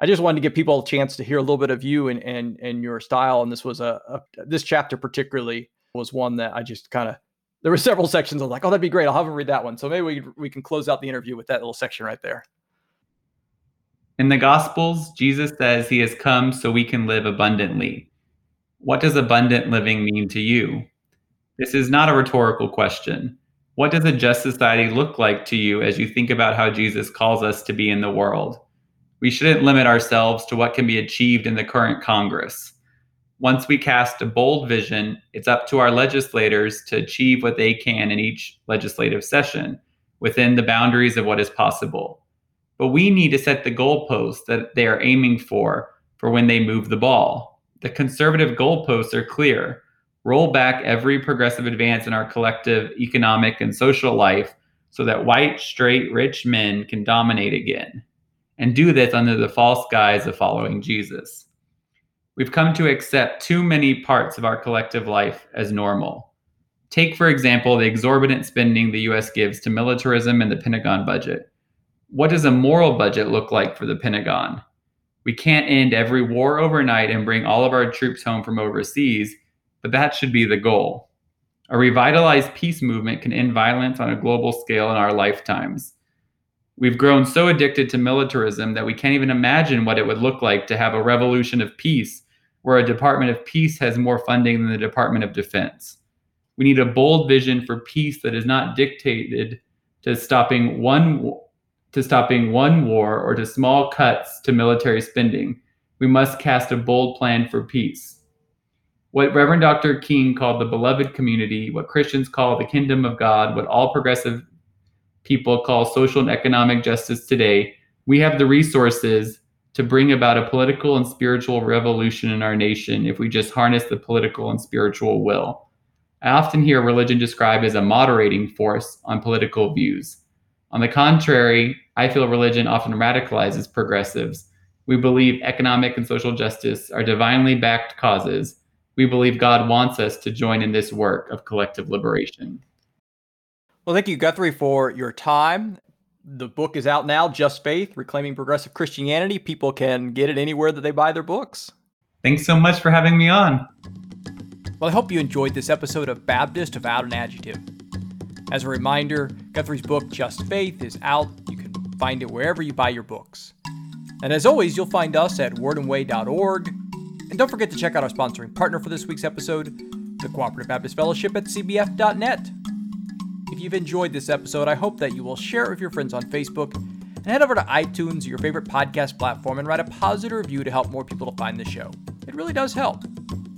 I 0.00 0.06
just 0.06 0.22
wanted 0.22 0.36
to 0.36 0.40
give 0.40 0.54
people 0.54 0.82
a 0.82 0.86
chance 0.86 1.14
to 1.16 1.22
hear 1.22 1.38
a 1.38 1.42
little 1.42 1.58
bit 1.58 1.70
of 1.70 1.84
you 1.84 2.08
and 2.08 2.20
and, 2.24 2.58
and 2.60 2.82
your 2.82 2.98
style. 2.98 3.42
And 3.42 3.52
this 3.52 3.64
was 3.64 3.80
a, 3.80 4.00
a 4.08 4.20
this 4.46 4.64
chapter 4.64 4.96
particularly 4.96 5.70
was 5.94 6.12
one 6.12 6.36
that 6.36 6.54
I 6.54 6.62
just 6.62 6.90
kind 6.90 7.08
of 7.08 7.16
there 7.62 7.70
were 7.70 7.78
several 7.78 8.06
sections. 8.06 8.42
I 8.42 8.44
was 8.44 8.50
like, 8.50 8.64
oh, 8.64 8.70
that'd 8.70 8.82
be 8.82 8.90
great. 8.90 9.06
I'll 9.06 9.14
have 9.14 9.26
him 9.26 9.32
read 9.32 9.46
that 9.46 9.64
one. 9.64 9.78
So 9.78 9.88
maybe 9.88 10.02
we 10.02 10.22
we 10.36 10.50
can 10.50 10.62
close 10.62 10.88
out 10.88 11.00
the 11.00 11.08
interview 11.08 11.36
with 11.36 11.46
that 11.46 11.60
little 11.60 11.72
section 11.72 12.04
right 12.04 12.20
there. 12.20 12.44
In 14.18 14.28
the 14.28 14.36
Gospels, 14.36 15.10
Jesus 15.12 15.52
says 15.58 15.88
he 15.88 15.98
has 16.00 16.14
come 16.14 16.52
so 16.52 16.70
we 16.70 16.84
can 16.84 17.06
live 17.06 17.26
abundantly. 17.26 18.10
What 18.78 19.00
does 19.00 19.16
abundant 19.16 19.70
living 19.70 20.04
mean 20.04 20.28
to 20.28 20.40
you? 20.40 20.84
This 21.58 21.74
is 21.74 21.90
not 21.90 22.08
a 22.08 22.14
rhetorical 22.14 22.68
question. 22.68 23.38
What 23.76 23.90
does 23.90 24.04
a 24.04 24.12
just 24.12 24.42
society 24.42 24.92
look 24.92 25.18
like 25.18 25.44
to 25.46 25.56
you 25.56 25.82
as 25.82 25.98
you 25.98 26.08
think 26.08 26.30
about 26.30 26.54
how 26.54 26.70
Jesus 26.70 27.10
calls 27.10 27.42
us 27.42 27.62
to 27.64 27.72
be 27.72 27.90
in 27.90 28.02
the 28.02 28.10
world? 28.10 28.58
We 29.20 29.30
shouldn't 29.30 29.64
limit 29.64 29.86
ourselves 29.86 30.44
to 30.46 30.56
what 30.56 30.74
can 30.74 30.86
be 30.86 30.98
achieved 30.98 31.46
in 31.46 31.54
the 31.54 31.64
current 31.64 32.02
Congress 32.02 32.73
once 33.40 33.66
we 33.66 33.76
cast 33.76 34.22
a 34.22 34.26
bold 34.26 34.68
vision, 34.68 35.20
it's 35.32 35.48
up 35.48 35.66
to 35.68 35.78
our 35.78 35.90
legislators 35.90 36.82
to 36.84 36.96
achieve 36.96 37.42
what 37.42 37.56
they 37.56 37.74
can 37.74 38.10
in 38.10 38.18
each 38.18 38.58
legislative 38.68 39.24
session 39.24 39.78
within 40.20 40.54
the 40.54 40.62
boundaries 40.62 41.16
of 41.16 41.26
what 41.26 41.40
is 41.40 41.50
possible. 41.50 42.22
But 42.78 42.88
we 42.88 43.10
need 43.10 43.30
to 43.30 43.38
set 43.38 43.64
the 43.64 43.74
goalposts 43.74 44.44
that 44.46 44.74
they 44.74 44.86
are 44.86 45.02
aiming 45.02 45.38
for 45.38 45.90
for 46.16 46.30
when 46.30 46.46
they 46.46 46.64
move 46.64 46.88
the 46.88 46.96
ball. 46.96 47.60
The 47.82 47.90
conservative 47.90 48.56
goalposts 48.56 49.14
are 49.14 49.24
clear. 49.24 49.82
Roll 50.24 50.52
back 50.52 50.82
every 50.84 51.18
progressive 51.20 51.66
advance 51.66 52.06
in 52.06 52.14
our 52.14 52.24
collective 52.24 52.92
economic 52.98 53.60
and 53.60 53.74
social 53.74 54.14
life 54.14 54.54
so 54.90 55.04
that 55.04 55.26
white, 55.26 55.60
straight, 55.60 56.12
rich 56.12 56.46
men 56.46 56.84
can 56.84 57.04
dominate 57.04 57.52
again. 57.52 58.02
And 58.58 58.74
do 58.76 58.92
this 58.92 59.12
under 59.12 59.36
the 59.36 59.48
false 59.48 59.84
guise 59.90 60.26
of 60.26 60.36
following 60.36 60.80
Jesus. 60.80 61.46
We've 62.36 62.50
come 62.50 62.74
to 62.74 62.88
accept 62.88 63.46
too 63.46 63.62
many 63.62 64.02
parts 64.02 64.38
of 64.38 64.44
our 64.44 64.56
collective 64.56 65.06
life 65.06 65.46
as 65.54 65.70
normal. 65.70 66.32
Take, 66.90 67.14
for 67.14 67.28
example, 67.28 67.76
the 67.76 67.86
exorbitant 67.86 68.44
spending 68.44 68.90
the 68.90 69.02
US 69.02 69.30
gives 69.30 69.60
to 69.60 69.70
militarism 69.70 70.42
and 70.42 70.50
the 70.50 70.56
Pentagon 70.56 71.06
budget. 71.06 71.52
What 72.10 72.30
does 72.30 72.44
a 72.44 72.50
moral 72.50 72.98
budget 72.98 73.28
look 73.28 73.52
like 73.52 73.76
for 73.76 73.86
the 73.86 73.94
Pentagon? 73.94 74.60
We 75.22 75.32
can't 75.32 75.70
end 75.70 75.94
every 75.94 76.22
war 76.22 76.58
overnight 76.58 77.08
and 77.08 77.24
bring 77.24 77.46
all 77.46 77.64
of 77.64 77.72
our 77.72 77.88
troops 77.92 78.24
home 78.24 78.42
from 78.42 78.58
overseas, 78.58 79.32
but 79.80 79.92
that 79.92 80.12
should 80.12 80.32
be 80.32 80.44
the 80.44 80.56
goal. 80.56 81.10
A 81.68 81.78
revitalized 81.78 82.52
peace 82.54 82.82
movement 82.82 83.22
can 83.22 83.32
end 83.32 83.52
violence 83.52 84.00
on 84.00 84.10
a 84.10 84.20
global 84.20 84.52
scale 84.52 84.90
in 84.90 84.96
our 84.96 85.12
lifetimes. 85.12 85.94
We've 86.76 86.98
grown 86.98 87.24
so 87.26 87.46
addicted 87.46 87.88
to 87.90 87.98
militarism 87.98 88.74
that 88.74 88.84
we 88.84 88.92
can't 88.92 89.14
even 89.14 89.30
imagine 89.30 89.84
what 89.84 90.00
it 90.00 90.06
would 90.06 90.18
look 90.18 90.42
like 90.42 90.66
to 90.66 90.76
have 90.76 90.94
a 90.94 91.02
revolution 91.02 91.62
of 91.62 91.76
peace 91.76 92.23
where 92.64 92.78
a 92.78 92.86
Department 92.86 93.30
of 93.30 93.44
Peace 93.44 93.78
has 93.78 93.98
more 93.98 94.18
funding 94.20 94.62
than 94.62 94.72
the 94.72 94.78
Department 94.78 95.22
of 95.22 95.34
Defense. 95.34 95.98
We 96.56 96.64
need 96.64 96.78
a 96.78 96.86
bold 96.86 97.28
vision 97.28 97.66
for 97.66 97.80
peace 97.80 98.22
that 98.22 98.34
is 98.34 98.46
not 98.46 98.74
dictated 98.74 99.60
to 100.00 100.16
stopping 100.16 100.80
one 100.80 101.30
to 101.92 102.02
stopping 102.02 102.52
one 102.52 102.86
war 102.86 103.20
or 103.20 103.34
to 103.34 103.44
small 103.44 103.90
cuts 103.90 104.40
to 104.40 104.52
military 104.52 105.02
spending. 105.02 105.60
We 105.98 106.06
must 106.06 106.38
cast 106.38 106.72
a 106.72 106.76
bold 106.78 107.18
plan 107.18 107.48
for 107.50 107.64
peace. 107.64 108.22
What 109.10 109.34
Reverend 109.34 109.60
Dr. 109.60 109.98
King 109.98 110.34
called 110.34 110.58
the 110.58 110.64
beloved 110.64 111.12
community, 111.12 111.70
what 111.70 111.88
Christians 111.88 112.30
call 112.30 112.58
the 112.58 112.64
kingdom 112.64 113.04
of 113.04 113.18
God, 113.18 113.54
what 113.54 113.66
all 113.66 113.92
progressive 113.92 114.42
people 115.22 115.60
call 115.60 115.84
social 115.84 116.22
and 116.22 116.30
economic 116.30 116.82
justice 116.82 117.26
today, 117.26 117.74
we 118.06 118.18
have 118.20 118.38
the 118.38 118.46
resources 118.46 119.40
to 119.74 119.82
bring 119.82 120.12
about 120.12 120.38
a 120.38 120.48
political 120.48 120.96
and 120.96 121.06
spiritual 121.06 121.62
revolution 121.62 122.30
in 122.30 122.42
our 122.42 122.56
nation 122.56 123.06
if 123.06 123.18
we 123.18 123.28
just 123.28 123.52
harness 123.52 123.84
the 123.84 123.96
political 123.96 124.50
and 124.50 124.60
spiritual 124.60 125.24
will. 125.24 125.68
I 126.22 126.30
often 126.30 126.62
hear 126.62 126.80
religion 126.80 127.18
described 127.18 127.64
as 127.64 127.74
a 127.74 127.82
moderating 127.82 128.48
force 128.48 128.98
on 129.04 129.20
political 129.20 129.74
views. 129.74 130.18
On 130.70 130.80
the 130.80 130.88
contrary, 130.88 131.76
I 131.96 132.08
feel 132.08 132.26
religion 132.28 132.66
often 132.66 132.94
radicalizes 132.94 133.70
progressives. 133.70 134.46
We 134.86 134.96
believe 134.96 135.42
economic 135.42 135.96
and 135.96 136.06
social 136.06 136.32
justice 136.32 136.90
are 136.90 137.04
divinely 137.04 137.54
backed 137.56 137.96
causes. 137.96 138.56
We 138.96 139.06
believe 139.06 139.38
God 139.38 139.68
wants 139.68 139.98
us 139.98 140.16
to 140.18 140.30
join 140.30 140.62
in 140.62 140.72
this 140.72 140.92
work 140.92 141.30
of 141.30 141.44
collective 141.44 141.90
liberation. 141.90 142.60
Well, 143.84 143.94
thank 143.94 144.08
you, 144.08 144.16
Guthrie, 144.16 144.50
for 144.50 144.90
your 144.90 145.12
time 145.12 145.78
the 146.24 146.48
book 146.48 146.76
is 146.76 146.86
out 146.86 147.06
now, 147.06 147.28
Just 147.28 147.62
Faith, 147.62 147.96
Reclaiming 147.96 148.34
Progressive 148.34 148.74
Christianity. 148.74 149.38
People 149.38 149.72
can 149.72 150.12
get 150.12 150.30
it 150.30 150.38
anywhere 150.38 150.72
that 150.72 150.80
they 150.80 150.90
buy 150.90 151.12
their 151.12 151.22
books. 151.22 151.70
Thanks 152.22 152.46
so 152.46 152.58
much 152.58 152.80
for 152.80 152.90
having 152.90 153.18
me 153.18 153.28
on. 153.28 153.68
Well, 154.80 154.88
I 154.88 154.92
hope 154.92 155.12
you 155.12 155.20
enjoyed 155.20 155.54
this 155.54 155.68
episode 155.68 156.08
of 156.08 156.26
Baptist 156.26 156.74
Without 156.74 157.04
an 157.04 157.12
Adjective. 157.12 157.58
As 158.50 158.64
a 158.64 158.68
reminder, 158.68 159.30
Guthrie's 159.52 159.82
book, 159.82 160.08
Just 160.08 160.46
Faith, 160.46 160.82
is 160.82 160.98
out. 161.02 161.28
You 161.50 161.56
can 161.56 161.72
find 161.98 162.22
it 162.22 162.30
wherever 162.30 162.62
you 162.62 162.72
buy 162.72 162.88
your 162.88 163.02
books. 163.02 163.52
And 164.22 164.32
as 164.32 164.46
always, 164.46 164.76
you'll 164.76 164.86
find 164.86 165.16
us 165.16 165.38
at 165.40 165.54
wordandway.org. 165.54 166.68
And 167.30 167.38
don't 167.38 167.50
forget 167.50 167.70
to 167.70 167.76
check 167.76 167.94
out 167.94 168.02
our 168.02 168.10
sponsoring 168.10 168.54
partner 168.54 168.80
for 168.80 168.88
this 168.88 169.06
week's 169.06 169.24
episode, 169.24 169.78
the 170.20 170.28
Cooperative 170.28 170.68
Baptist 170.68 170.96
Fellowship 170.96 171.36
at 171.36 171.44
cbf.net. 171.44 172.50
If 173.54 173.60
you've 173.60 173.72
enjoyed 173.72 174.12
this 174.12 174.28
episode, 174.30 174.66
I 174.66 174.74
hope 174.74 174.98
that 174.98 175.14
you 175.14 175.22
will 175.22 175.36
share 175.36 175.66
it 175.66 175.70
with 175.70 175.80
your 175.80 175.90
friends 175.90 176.12
on 176.12 176.22
Facebook 176.22 176.74
and 176.74 177.24
head 177.24 177.40
over 177.40 177.54
to 177.54 177.60
iTunes 177.60 178.26
your 178.26 178.38
favorite 178.38 178.64
podcast 178.64 179.16
platform 179.16 179.60
and 179.60 179.68
write 179.68 179.78
a 179.78 179.84
positive 179.84 180.38
review 180.38 180.64
to 180.64 180.72
help 180.72 180.90
more 180.90 181.04
people 181.04 181.30
to 181.30 181.36
find 181.36 181.56
the 181.56 181.64
show. 181.64 181.92
It 182.26 182.34
really 182.34 182.52
does 182.52 182.74
help. 182.74 183.04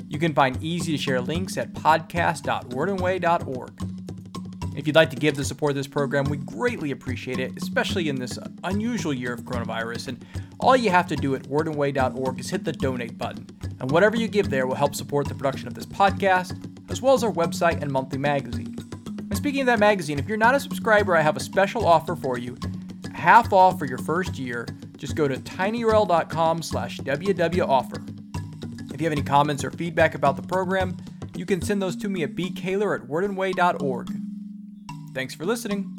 You 0.06 0.18
can 0.18 0.34
find 0.34 0.62
easy 0.62 0.92
to 0.92 1.02
share 1.02 1.22
links 1.22 1.56
at 1.56 1.72
podcast.wordandway.org. 1.72 3.70
If 4.76 4.86
you'd 4.86 4.96
like 4.96 5.08
to 5.08 5.16
give 5.16 5.34
the 5.34 5.46
support 5.46 5.70
of 5.70 5.76
this 5.76 5.86
program, 5.86 6.24
we 6.26 6.36
greatly 6.36 6.90
appreciate 6.90 7.38
it, 7.38 7.52
especially 7.56 8.10
in 8.10 8.16
this 8.16 8.38
unusual 8.64 9.14
year 9.14 9.32
of 9.32 9.44
coronavirus. 9.44 10.08
And 10.08 10.22
all 10.60 10.76
you 10.76 10.90
have 10.90 11.06
to 11.06 11.16
do 11.16 11.34
at 11.36 11.44
wordandway.org 11.44 12.38
is 12.38 12.50
hit 12.50 12.64
the 12.64 12.72
donate 12.72 13.16
button. 13.16 13.46
And 13.80 13.90
whatever 13.90 14.18
you 14.18 14.28
give 14.28 14.50
there 14.50 14.66
will 14.66 14.74
help 14.74 14.94
support 14.94 15.26
the 15.26 15.34
production 15.34 15.68
of 15.68 15.74
this 15.74 15.86
podcast, 15.86 16.90
as 16.90 17.00
well 17.00 17.14
as 17.14 17.24
our 17.24 17.32
website 17.32 17.80
and 17.80 17.90
monthly 17.90 18.18
magazine. 18.18 18.75
Speaking 19.46 19.60
of 19.60 19.66
that 19.66 19.78
magazine, 19.78 20.18
if 20.18 20.26
you're 20.26 20.36
not 20.36 20.56
a 20.56 20.58
subscriber, 20.58 21.16
I 21.16 21.20
have 21.20 21.36
a 21.36 21.40
special 21.40 21.86
offer 21.86 22.16
for 22.16 22.36
you. 22.36 22.56
Half 23.14 23.52
off 23.52 23.78
for 23.78 23.84
your 23.86 23.98
first 23.98 24.40
year. 24.40 24.66
Just 24.96 25.14
go 25.14 25.28
to 25.28 25.36
tinyurl.com 25.36 26.62
slash 26.62 26.98
wwoffer. 26.98 28.92
If 28.92 29.00
you 29.00 29.04
have 29.04 29.12
any 29.12 29.22
comments 29.22 29.62
or 29.62 29.70
feedback 29.70 30.16
about 30.16 30.34
the 30.34 30.42
program, 30.42 30.96
you 31.36 31.46
can 31.46 31.62
send 31.62 31.80
those 31.80 31.94
to 31.94 32.08
me 32.08 32.24
at 32.24 32.34
bkaylor 32.34 33.00
at 33.00 33.06
wordandway.org. 33.06 34.10
Thanks 35.14 35.36
for 35.36 35.44
listening. 35.44 35.96